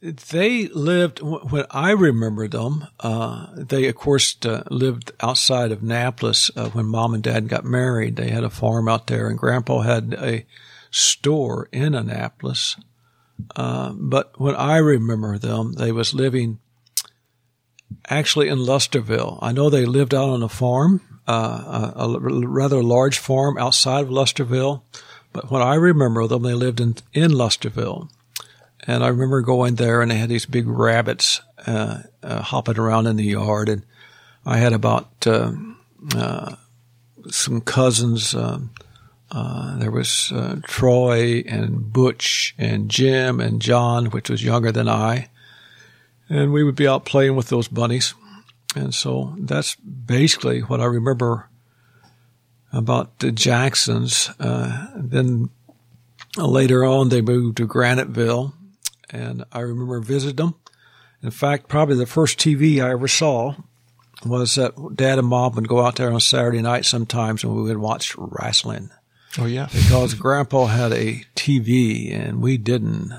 they 0.00 0.66
lived 0.68 1.20
when 1.20 1.66
I 1.70 1.90
remember 1.90 2.48
them. 2.48 2.86
Uh, 2.98 3.48
they 3.54 3.86
of 3.86 3.94
course 3.96 4.36
uh, 4.44 4.62
lived 4.70 5.12
outside 5.20 5.72
of 5.72 5.82
Annapolis 5.82 6.50
uh, 6.56 6.70
when 6.70 6.86
Mom 6.86 7.14
and 7.14 7.22
Dad 7.22 7.48
got 7.48 7.64
married. 7.64 8.16
They 8.16 8.30
had 8.30 8.44
a 8.44 8.50
farm 8.50 8.88
out 8.88 9.08
there, 9.08 9.28
and 9.28 9.38
Grandpa 9.38 9.80
had 9.80 10.14
a 10.14 10.46
store 10.90 11.68
in 11.70 11.94
Annapolis. 11.94 12.76
Uh, 13.54 13.92
but 13.94 14.38
when 14.40 14.56
I 14.56 14.78
remember 14.78 15.38
them, 15.38 15.74
they 15.74 15.92
was 15.92 16.14
living 16.14 16.58
actually 18.08 18.48
in 18.48 18.58
Lesterville. 18.58 19.38
I 19.42 19.52
know 19.52 19.68
they 19.68 19.84
lived 19.84 20.14
out 20.14 20.30
on 20.30 20.42
a 20.42 20.48
farm, 20.48 21.00
uh, 21.26 21.92
a, 21.94 22.08
a 22.08 22.20
rather 22.20 22.82
large 22.82 23.18
farm 23.18 23.58
outside 23.58 24.04
of 24.04 24.10
Lesterville. 24.10 24.82
But 25.32 25.50
when 25.50 25.62
I 25.62 25.74
remember 25.74 26.22
of 26.22 26.30
them, 26.30 26.42
they 26.42 26.54
lived 26.54 26.80
in 26.80 26.96
in 27.12 27.30
Lesterville. 27.30 28.08
And 28.86 29.04
I 29.04 29.08
remember 29.08 29.42
going 29.42 29.74
there, 29.74 30.00
and 30.00 30.10
they 30.10 30.16
had 30.16 30.30
these 30.30 30.46
big 30.46 30.66
rabbits 30.66 31.42
uh, 31.66 32.02
uh, 32.22 32.42
hopping 32.42 32.78
around 32.78 33.06
in 33.06 33.16
the 33.16 33.24
yard. 33.24 33.68
And 33.68 33.84
I 34.46 34.56
had 34.56 34.72
about 34.72 35.10
uh, 35.26 35.52
uh, 36.16 36.56
some 37.30 37.60
cousins. 37.60 38.34
Um, 38.34 38.70
uh, 39.30 39.78
there 39.78 39.90
was 39.90 40.32
uh, 40.34 40.60
Troy 40.64 41.44
and 41.46 41.92
Butch 41.92 42.54
and 42.58 42.90
Jim 42.90 43.38
and 43.38 43.60
John, 43.60 44.06
which 44.06 44.30
was 44.30 44.42
younger 44.42 44.72
than 44.72 44.88
I. 44.88 45.28
And 46.28 46.52
we 46.52 46.64
would 46.64 46.76
be 46.76 46.88
out 46.88 47.04
playing 47.04 47.36
with 47.36 47.48
those 47.48 47.68
bunnies. 47.68 48.14
And 48.74 48.94
so 48.94 49.34
that's 49.38 49.74
basically 49.76 50.60
what 50.60 50.80
I 50.80 50.86
remember 50.86 51.49
about 52.72 53.18
the 53.20 53.32
Jacksons. 53.32 54.30
Uh, 54.38 54.88
then 54.96 55.50
later 56.36 56.84
on, 56.84 57.08
they 57.08 57.20
moved 57.20 57.56
to 57.58 57.66
Graniteville, 57.68 58.52
and 59.10 59.44
I 59.52 59.60
remember 59.60 60.00
visiting 60.00 60.36
them. 60.36 60.54
In 61.22 61.30
fact, 61.30 61.68
probably 61.68 61.96
the 61.96 62.06
first 62.06 62.38
TV 62.38 62.82
I 62.82 62.90
ever 62.92 63.08
saw 63.08 63.54
was 64.24 64.54
that 64.54 64.74
Dad 64.96 65.18
and 65.18 65.28
Mom 65.28 65.54
would 65.54 65.68
go 65.68 65.80
out 65.84 65.96
there 65.96 66.12
on 66.12 66.20
Saturday 66.20 66.62
night 66.62 66.84
sometimes, 66.84 67.42
and 67.44 67.54
we 67.54 67.62
would 67.62 67.78
watch 67.78 68.14
wrestling 68.16 68.90
Oh 69.38 69.46
yeah. 69.46 69.68
because 69.72 70.14
Grandpa 70.14 70.66
had 70.66 70.92
a 70.92 71.24
TV 71.36 72.14
and 72.14 72.40
we 72.42 72.56
didn't, 72.58 73.12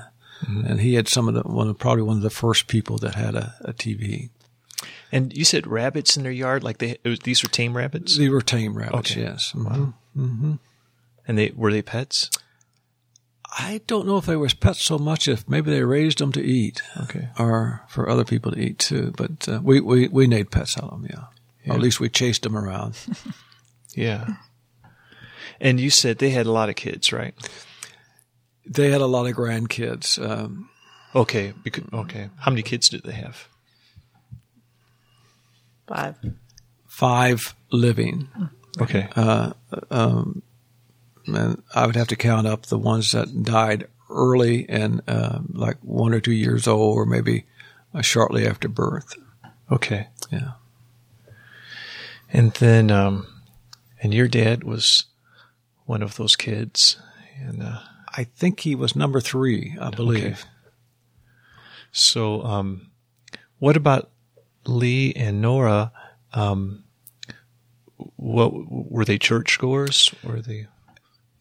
and 0.46 0.80
he 0.80 0.94
had 0.94 1.08
some 1.08 1.28
of 1.28 1.34
the 1.34 1.42
one 1.42 1.72
probably 1.74 2.02
one 2.02 2.16
of 2.16 2.22
the 2.22 2.30
first 2.30 2.66
people 2.66 2.98
that 2.98 3.14
had 3.14 3.34
a, 3.36 3.54
a 3.60 3.72
TV. 3.72 4.30
And 5.14 5.32
you 5.36 5.44
said 5.44 5.66
rabbits 5.66 6.16
in 6.16 6.22
their 6.22 6.32
yard, 6.32 6.64
like 6.64 6.78
they 6.78 6.96
it 7.04 7.08
was, 7.08 7.18
these 7.20 7.42
were 7.42 7.48
tame 7.50 7.76
rabbits, 7.76 8.16
They 8.16 8.30
were 8.30 8.40
tame 8.40 8.74
rabbits, 8.76 9.12
Okay. 9.12 9.20
yes. 9.22 9.52
Mhm. 9.54 10.58
and 11.28 11.38
they 11.38 11.52
were 11.54 11.70
they 11.70 11.82
pets. 11.82 12.30
I 13.58 13.82
don't 13.86 14.06
know 14.06 14.16
if 14.16 14.24
they 14.24 14.36
were 14.36 14.48
pets 14.58 14.82
so 14.82 14.98
much 14.98 15.28
if 15.28 15.46
maybe 15.46 15.70
they 15.70 15.82
raised 15.82 16.18
them 16.18 16.32
to 16.32 16.40
eat. 16.42 16.80
Okay. 17.02 17.28
Or 17.38 17.82
for 17.88 18.08
other 18.08 18.24
people 18.24 18.50
to 18.52 18.58
eat 18.58 18.78
too. 18.78 19.12
But 19.14 19.46
uh, 19.46 19.60
we, 19.62 19.78
we, 19.80 20.08
we 20.08 20.26
made 20.26 20.50
pets 20.50 20.78
out 20.78 20.84
of 20.84 20.90
them, 21.02 21.06
yeah. 21.10 21.70
Or 21.70 21.74
at 21.76 21.82
least 21.82 22.00
we 22.00 22.08
chased 22.08 22.42
them 22.42 22.56
around. 22.56 22.96
Yeah. 23.94 24.36
And 25.60 25.78
you 25.78 25.90
said 25.90 26.16
they 26.18 26.30
had 26.30 26.46
a 26.46 26.50
lot 26.50 26.70
of 26.70 26.76
kids, 26.76 27.12
right? 27.12 27.34
they 28.64 28.90
had 28.90 29.02
a 29.02 29.06
lot 29.06 29.26
of 29.26 29.36
grandkids. 29.36 30.18
Um, 30.18 30.70
Okay. 31.14 31.52
Because, 31.62 31.84
okay. 31.92 32.30
How 32.38 32.50
many 32.50 32.62
kids 32.62 32.88
did 32.88 33.02
they 33.02 33.12
have? 33.12 33.48
Five. 35.86 36.16
five 36.86 37.54
living. 37.70 38.28
Okay. 38.80 39.08
And 39.16 39.54
I 41.74 41.86
would 41.86 41.96
have 41.96 42.08
to 42.08 42.16
count 42.16 42.46
up 42.46 42.66
the 42.66 42.78
ones 42.78 43.10
that 43.10 43.42
died 43.42 43.86
early 44.10 44.66
and 44.68 45.02
uh, 45.08 45.40
like 45.52 45.78
one 45.82 46.14
or 46.14 46.20
two 46.20 46.32
years 46.32 46.66
old 46.66 46.96
or 46.96 47.06
maybe 47.06 47.44
uh, 47.94 48.02
shortly 48.02 48.46
after 48.46 48.68
birth. 48.68 49.14
Okay. 49.70 50.08
Yeah. 50.30 50.52
And 52.32 52.52
then, 52.54 52.90
um, 52.90 53.26
and 54.02 54.14
your 54.14 54.28
dad 54.28 54.64
was 54.64 55.04
one 55.84 56.02
of 56.02 56.16
those 56.16 56.34
kids, 56.34 56.96
and 57.38 57.62
uh, 57.62 57.80
I 58.08 58.24
think 58.24 58.60
he 58.60 58.74
was 58.74 58.96
number 58.96 59.20
three, 59.20 59.76
I 59.80 59.90
believe. 59.90 60.44
so 61.92 62.42
um, 62.42 62.90
what 63.58 63.76
about 63.76 64.10
Lee 64.66 65.12
and 65.14 65.40
Nora? 65.40 65.92
Um, 66.32 66.84
what 68.16 68.52
were 68.54 69.04
they 69.04 69.18
churchgoers? 69.18 70.14
Were 70.22 70.40
they? 70.40 70.66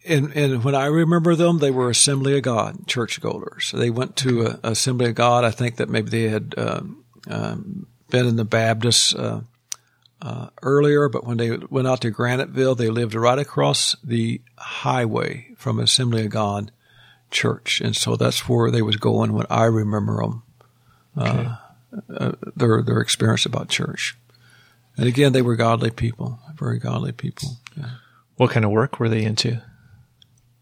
And 0.05 0.35
and 0.35 0.63
when 0.63 0.75
I 0.75 0.87
remember 0.87 1.35
them, 1.35 1.59
they 1.59 1.71
were 1.71 1.89
Assembly 1.89 2.37
of 2.37 2.43
God 2.43 2.87
churchgoers. 2.87 3.71
They 3.71 3.89
went 3.89 4.15
to 4.17 4.47
a, 4.47 4.59
Assembly 4.63 5.09
of 5.09 5.15
God. 5.15 5.43
I 5.43 5.51
think 5.51 5.77
that 5.77 5.89
maybe 5.89 6.09
they 6.09 6.29
had 6.29 6.55
um, 6.57 7.03
um, 7.29 7.87
been 8.09 8.25
in 8.25 8.35
the 8.35 8.45
Baptist 8.45 9.15
uh, 9.15 9.41
uh, 10.21 10.49
earlier, 10.63 11.07
but 11.07 11.25
when 11.25 11.37
they 11.37 11.57
went 11.57 11.87
out 11.87 12.01
to 12.01 12.11
Graniteville, 12.11 12.77
they 12.77 12.89
lived 12.89 13.13
right 13.13 13.39
across 13.39 13.95
the 14.03 14.41
highway 14.57 15.49
from 15.57 15.79
Assembly 15.79 16.25
of 16.25 16.31
God 16.31 16.71
church, 17.29 17.79
and 17.81 17.95
so 17.95 18.15
that's 18.15 18.49
where 18.49 18.71
they 18.71 18.81
was 18.81 18.97
going 18.97 19.33
when 19.33 19.45
I 19.49 19.65
remember 19.65 20.21
them. 20.21 20.43
Uh, 21.15 21.55
uh, 22.13 22.31
their 22.55 22.81
their 22.81 22.99
experience 23.01 23.45
about 23.45 23.69
church, 23.69 24.17
and 24.97 25.07
again, 25.07 25.33
they 25.33 25.41
were 25.41 25.55
godly 25.55 25.91
people, 25.91 26.39
very 26.55 26.79
godly 26.79 27.11
people. 27.11 27.57
Yeah. 27.77 27.89
What 28.37 28.51
kind 28.51 28.65
of 28.65 28.71
work 28.71 28.99
were 28.99 29.09
they 29.09 29.23
into? 29.23 29.61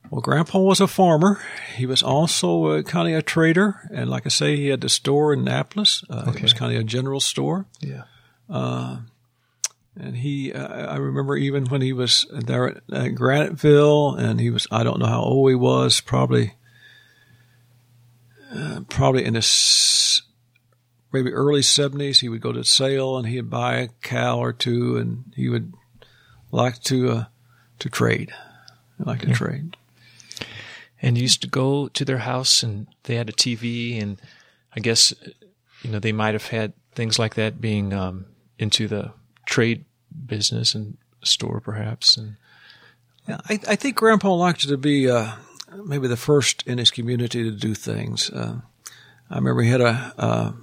Well, 0.09 0.21
Grandpa 0.21 0.57
was 0.59 0.81
a 0.81 0.88
farmer. 0.88 1.39
He 1.77 1.86
was 1.86 2.01
also 2.01 2.65
uh, 2.65 2.81
kind 2.81 3.07
of 3.13 3.19
a 3.19 3.21
trader, 3.21 3.88
and 3.93 4.09
like 4.09 4.25
I 4.25 4.29
say, 4.29 4.55
he 4.55 4.67
had 4.69 4.81
the 4.81 4.89
store 4.89 5.33
in 5.33 5.41
Annapolis. 5.41 6.03
Uh, 6.09 6.31
It 6.36 6.41
was 6.41 6.51
kind 6.53 6.74
of 6.74 6.81
a 6.81 6.83
general 6.83 7.19
store, 7.19 7.67
Yeah. 7.79 8.03
and 8.50 10.15
he. 10.17 10.51
Uh, 10.51 10.67
I 10.93 10.95
remember 10.98 11.38
even 11.38 11.65
when 11.67 11.81
he 11.81 11.93
was 11.93 12.25
there 12.31 12.69
at, 12.69 12.77
at 12.91 13.12
Graniteville, 13.15 14.17
and 14.17 14.39
he 14.41 14.50
was—I 14.50 14.81
don't 14.83 15.00
know 15.00 15.05
how 15.05 15.21
old 15.21 15.50
he 15.51 15.55
was, 15.55 16.01
probably, 16.01 16.53
uh, 18.53 18.81
probably 18.89 19.25
in 19.25 19.36
his 19.36 20.24
maybe 21.12 21.34
early 21.34 21.62
70s, 21.62 22.20
he 22.20 22.30
would 22.30 22.42
go 22.42 22.51
to 22.51 22.63
sale 22.63 23.18
and 23.18 23.28
he'd 23.28 23.50
buy 23.50 23.75
a 23.75 23.88
cow 24.01 24.39
or 24.39 24.54
two 24.54 24.98
and 24.98 25.32
he 25.36 25.50
would 25.50 25.74
like 26.51 26.82
to, 26.84 27.12
uh, 27.12 27.25
to 27.80 27.89
trade. 27.89 28.32
Like 29.00 29.22
to 29.22 29.34
trade. 29.34 29.78
And 31.01 31.18
you 31.18 31.24
used 31.24 31.42
to 31.42 31.48
go 31.48 31.88
to 31.88 32.04
their 32.04 32.18
house 32.20 32.62
and 32.62 32.88
they 33.04 33.16
had 33.16 33.30
a 33.30 33.34
TV 33.34 34.01
and 34.01 34.22
I 34.75 34.82
guess, 34.82 35.13
you 35.82 35.92
know, 35.92 36.00
they 36.00 36.12
might 36.12 36.34
have 36.34 36.48
had 36.48 36.74
things 36.94 37.18
like 37.18 37.36
that 37.36 37.62
being, 37.62 37.94
um, 37.94 38.25
into 38.58 38.88
the 38.88 39.13
trade 39.46 39.86
business 40.25 40.75
and 40.75 40.98
store 41.24 41.62
perhaps. 41.62 42.18
And 42.18 42.36
Yeah, 43.28 43.39
I, 43.50 43.60
I 43.70 43.75
think 43.75 43.96
Grandpa 43.96 44.34
liked 44.34 44.68
to 44.68 44.78
be 44.78 45.10
uh, 45.10 45.32
maybe 45.84 46.08
the 46.08 46.18
first 46.18 46.63
in 46.68 46.78
his 46.78 46.92
community 46.92 47.44
to 47.44 47.51
do 47.51 47.74
things. 47.74 48.30
Uh, 48.30 48.60
I 49.30 49.36
remember 49.36 49.62
he 49.62 49.70
had 49.70 49.82
a, 49.82 50.13
a 50.18 50.54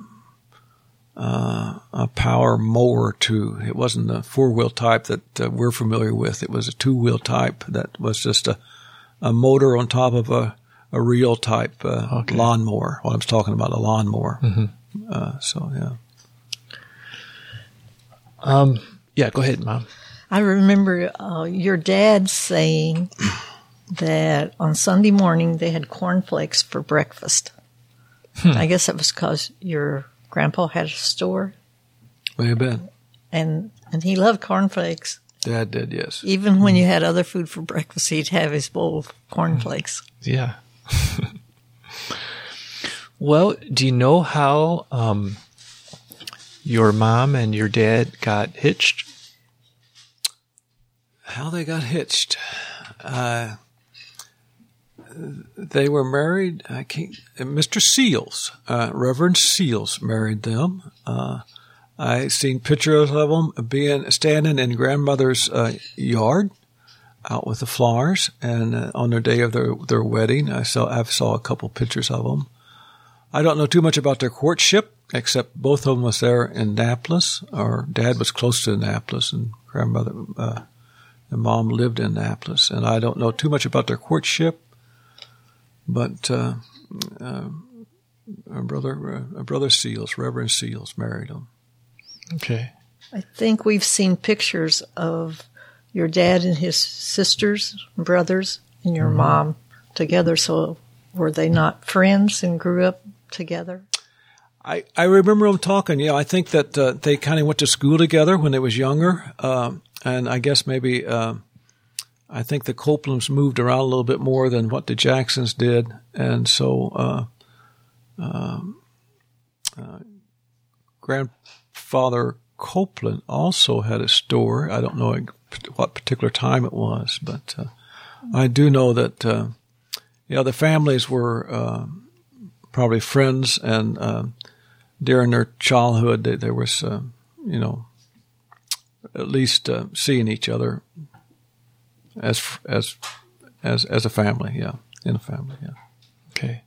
uh, 1.16 1.78
a 1.92 2.06
power 2.08 2.58
mower 2.58 3.14
too. 3.18 3.58
It 3.66 3.75
wasn't 3.75 4.08
the 4.08 4.23
four 4.23 4.50
wheel 4.52 4.70
type 4.70 5.04
that 5.04 5.40
uh, 5.40 5.50
we're 5.50 5.70
familiar 5.73 6.14
with. 6.14 6.42
It 6.42 6.50
was 6.50 6.68
a 6.68 6.73
two 6.73 6.94
wheel 6.96 7.18
type 7.18 7.64
that 7.68 7.99
was 8.00 8.18
just 8.23 8.46
a 8.49 8.58
a 9.23 9.32
motor 9.32 9.76
on 9.76 9.88
top 9.88 10.12
of 10.12 10.28
a 10.30 10.56
a 10.92 11.00
reel 11.00 11.37
type 11.37 11.85
uh, 11.85 12.06
Okay. 12.20 12.35
lawnmower. 12.37 13.00
What 13.02 13.14
I'm 13.14 13.20
talking 13.20 13.54
about, 13.54 13.73
a 13.73 13.78
lawnmower. 13.78 14.40
Uh, 15.11 15.38
so 15.40 15.70
yeah. 15.75 15.90
um, 18.40 18.78
yeah, 19.14 19.30
go 19.30 19.42
ahead, 19.42 19.64
mom. 19.64 19.87
I 20.30 20.40
remember 20.40 21.11
uh, 21.20 21.44
your 21.44 21.76
dad 21.76 22.28
saying 22.30 23.11
that 23.92 24.54
on 24.58 24.75
Sunday 24.75 25.11
morning 25.11 25.58
they 25.58 25.70
had 25.70 25.88
cornflakes 25.88 26.62
for 26.62 26.82
breakfast. 26.82 27.52
I 28.44 28.66
guess 28.66 28.87
that 28.87 28.96
was 28.99 29.12
because 29.12 29.50
your 29.61 30.04
grandpa 30.30 30.68
had 30.68 30.87
a 30.87 30.90
store, 30.90 31.54
have 32.38 32.59
been. 32.59 32.88
and 33.33 33.71
and 33.92 34.02
he 34.02 34.16
loved 34.16 34.40
cornflakes. 34.40 35.21
Dad 35.40 35.71
did, 35.71 35.92
yes. 35.92 36.23
Even 36.25 36.61
when 36.61 36.75
you 36.75 36.85
had 36.85 37.04
other 37.04 37.23
food 37.23 37.49
for 37.49 37.62
breakfast, 37.62 38.09
he'd 38.09 38.28
have 38.28 38.50
his 38.50 38.68
bowl 38.68 38.99
of 38.99 39.12
cornflakes. 39.30 40.02
Yeah. 40.23 40.54
well, 43.21 43.54
do 43.73 43.87
you 43.87 43.92
know 43.92 44.23
how 44.23 44.87
um, 44.90 45.37
your 46.64 46.92
mom 46.92 47.37
and 47.37 47.54
your 47.54 47.68
dad 47.68 48.21
got 48.21 48.50
hitched? 48.50 49.09
How 51.23 51.49
they 51.50 51.64
got 51.64 51.85
hitched. 51.85 52.37
Uh, 53.00 53.54
they 55.56 55.88
were 55.88 56.04
married. 56.04 56.62
I 56.68 56.85
can't. 56.85 57.16
Mr. 57.38 57.80
Seals, 57.80 58.52
uh, 58.68 58.90
Reverend 58.92 59.37
Seals, 59.37 60.00
married 60.02 60.42
them. 60.42 60.90
Uh, 61.06 61.40
I 61.99 62.28
seen 62.28 62.61
pictures 62.61 63.11
of 63.11 63.30
them 63.30 63.68
being 63.68 64.11
standing 64.11 64.58
in 64.58 64.76
grandmother's 64.76 65.49
uh, 65.49 65.78
yard, 65.96 66.50
out 67.30 67.46
with 67.46 67.61
the 67.61 67.66
flowers, 67.66 68.30
and 68.42 68.75
uh, 68.75 68.92
on 68.94 69.11
their 69.11 69.20
day 69.20 69.40
of 69.40 69.52
their 69.52 69.75
their 69.75 70.02
wedding, 70.02 70.50
I 70.50 70.62
saw 70.62 70.88
I 70.88 71.02
saw 71.04 71.35
a 71.35 71.40
couple 71.40 71.68
pictures 71.68 72.11
of 72.11 72.25
them. 72.25 72.46
I 73.32 73.42
don't 73.42 73.58
know 73.58 73.66
too 73.66 73.82
much 73.82 73.96
about 73.96 74.20
their 74.20 74.30
courtship, 74.30 74.94
except 75.12 75.56
both 75.56 75.87
of 75.87 75.96
them 75.96 76.02
was 76.02 76.20
there 76.20 76.44
in 76.44 76.70
Annapolis. 76.70 77.42
Our 77.52 77.87
Dad 77.90 78.18
was 78.18 78.30
close 78.30 78.62
to 78.64 78.75
Annapolis, 78.75 79.32
and 79.32 79.52
grandmother. 79.66 80.12
Uh, 80.37 80.62
and 81.30 81.42
mom 81.42 81.68
lived 81.68 81.99
in 81.99 82.16
Annapolis, 82.16 82.70
and 82.70 82.87
I 82.87 83.00
don't 83.00 83.16
know 83.16 83.32
too 83.32 83.49
much 83.49 83.66
about 83.66 83.88
their 83.88 83.96
courtship, 83.96 84.61
but 85.88 86.31
uh, 86.31 86.55
uh, 87.21 87.49
a 88.50 88.62
brother, 88.62 89.26
uh, 89.37 89.43
brother 89.43 89.71
Seals, 89.71 90.19
Reverend 90.19 90.50
Seals, 90.50 90.95
married 90.97 91.28
him. 91.28 91.49
Okay. 92.35 92.73
I 93.12 93.21
think 93.21 93.64
we've 93.64 93.85
seen 93.85 94.16
pictures 94.16 94.83
of 94.97 95.45
your 95.93 96.09
dad 96.09 96.45
and 96.45 96.59
his 96.59 96.76
sisters, 96.76 97.87
brothers, 97.97 98.61
and 98.85 98.97
your 98.97 99.11
mom 99.11 99.56
together. 99.95 100.37
So 100.37 100.76
were 101.15 101.30
they 101.30 101.49
not 101.49 101.84
friends 101.84 102.43
and 102.43 102.58
grew 102.58 102.84
up 102.84 103.02
together? 103.30 103.84
I, 104.65 104.84
I 104.97 105.04
remember 105.04 105.47
them 105.47 105.58
talking. 105.58 106.00
Yeah, 106.00 106.15
I 106.15 106.25
think 106.25 106.50
that 106.50 106.76
uh, 106.76 106.93
they 106.93 107.17
kind 107.17 107.39
of 107.39 107.47
went 107.47 107.58
to 107.60 107.67
school 107.69 107.99
together 107.99 108.37
when 108.37 108.50
they 108.50 108.58
was 108.58 108.76
younger, 108.76 109.32
um, 109.39 109.82
and 110.04 110.28
I 110.28 110.41
guess 110.41 110.67
maybe 110.67 111.06
um 111.06 111.45
I 112.28 112.43
think 112.43 112.65
the 112.65 112.75
Copelands 112.75 113.30
moved 113.30 113.58
around 113.58 113.80
a 113.80 113.84
little 113.84 114.04
bit 114.04 114.21
more 114.21 114.50
than 114.50 114.69
what 114.69 114.86
the 114.86 114.95
Jacksons 114.95 115.54
did, 115.54 115.86
and 116.12 116.49
so 116.49 116.93
uh, 116.97 117.25
um, 118.19 118.82
uh, 119.78 119.99
grandfather 121.00 122.36
Copeland 122.56 123.23
also 123.28 123.82
had 123.82 124.00
a 124.00 124.08
store. 124.08 124.71
I 124.71 124.80
don't 124.80 124.97
know 124.97 125.17
what 125.76 125.95
particular 125.95 126.30
time 126.30 126.65
it 126.65 126.73
was, 126.73 127.21
but 127.23 127.54
uh, 127.56 127.67
I 128.34 128.49
do 128.49 128.71
know 128.71 128.93
that 128.93 129.25
uh, 129.25 129.49
yeah, 130.26 130.43
the 130.43 130.52
families 130.52 131.08
were 131.08 131.47
uh, 131.49 131.86
probably 132.73 133.00
friends, 133.00 133.58
and 133.58 133.99
uh, 133.99 134.25
during 135.00 135.30
their 135.30 135.52
childhood, 135.60 136.25
they, 136.25 136.34
there 136.34 136.54
was 136.54 136.82
you 136.82 137.60
know 137.60 137.86
at 139.15 139.28
least 139.28 139.71
seeing 139.95 140.26
each 140.26 140.49
other 140.49 140.82
as 142.21 142.43
as 142.67 142.97
as 143.63 143.85
as 143.85 144.05
a 144.05 144.11
family. 144.11 144.55
Yeah, 144.57 144.75
in 145.05 145.17
a 145.17 145.21
family. 145.21 145.57
Yeah. 145.63 145.71
Okay. 146.31 146.63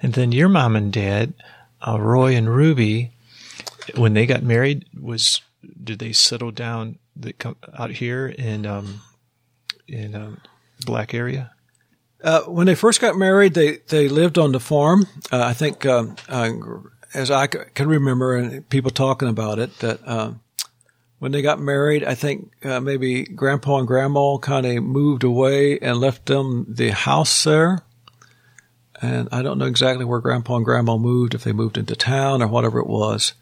And 0.00 0.12
then 0.12 0.32
your 0.32 0.48
mom 0.48 0.76
and 0.76 0.92
dad, 0.92 1.34
uh, 1.86 2.00
Roy 2.00 2.36
and 2.36 2.48
Ruby, 2.54 3.12
when 3.96 4.14
they 4.14 4.26
got 4.26 4.42
married, 4.42 4.86
was 4.98 5.42
did 5.82 5.98
they 5.98 6.12
settle 6.12 6.50
down 6.50 6.98
the, 7.16 7.32
come 7.32 7.56
out 7.76 7.90
here 7.90 8.26
in 8.28 8.66
um, 8.66 9.00
in 9.86 10.14
um, 10.14 10.40
Black 10.84 11.14
area? 11.14 11.52
Uh, 12.22 12.42
when 12.42 12.66
they 12.66 12.74
first 12.74 13.00
got 13.00 13.16
married, 13.16 13.54
they, 13.54 13.76
they 13.88 14.08
lived 14.08 14.38
on 14.38 14.50
the 14.50 14.58
farm. 14.58 15.06
Uh, 15.30 15.40
I 15.40 15.52
think, 15.52 15.86
um, 15.86 16.16
uh, 16.28 16.50
as 17.14 17.30
I 17.30 17.46
c- 17.46 17.58
can 17.74 17.88
remember, 17.88 18.36
and 18.36 18.68
people 18.68 18.90
talking 18.90 19.28
about 19.28 19.60
it, 19.60 19.78
that 19.78 20.00
uh, 20.04 20.32
when 21.18 21.32
they 21.32 21.42
got 21.42 21.60
married, 21.60 22.04
I 22.04 22.14
think 22.14 22.52
uh, 22.64 22.80
maybe 22.80 23.24
Grandpa 23.24 23.78
and 23.78 23.86
Grandma 23.86 24.38
kind 24.38 24.66
of 24.66 24.84
moved 24.84 25.24
away 25.24 25.78
and 25.78 25.98
left 25.98 26.26
them 26.26 26.66
the 26.68 26.90
house 26.90 27.44
there. 27.44 27.82
And 29.00 29.28
I 29.30 29.42
don't 29.42 29.58
know 29.58 29.66
exactly 29.66 30.04
where 30.04 30.20
Grandpa 30.20 30.56
and 30.56 30.64
Grandma 30.64 30.96
moved, 30.96 31.34
if 31.34 31.44
they 31.44 31.52
moved 31.52 31.78
into 31.78 31.96
town 31.96 32.42
or 32.42 32.48
whatever 32.48 32.78
it 32.78 32.86
was. 32.86 33.34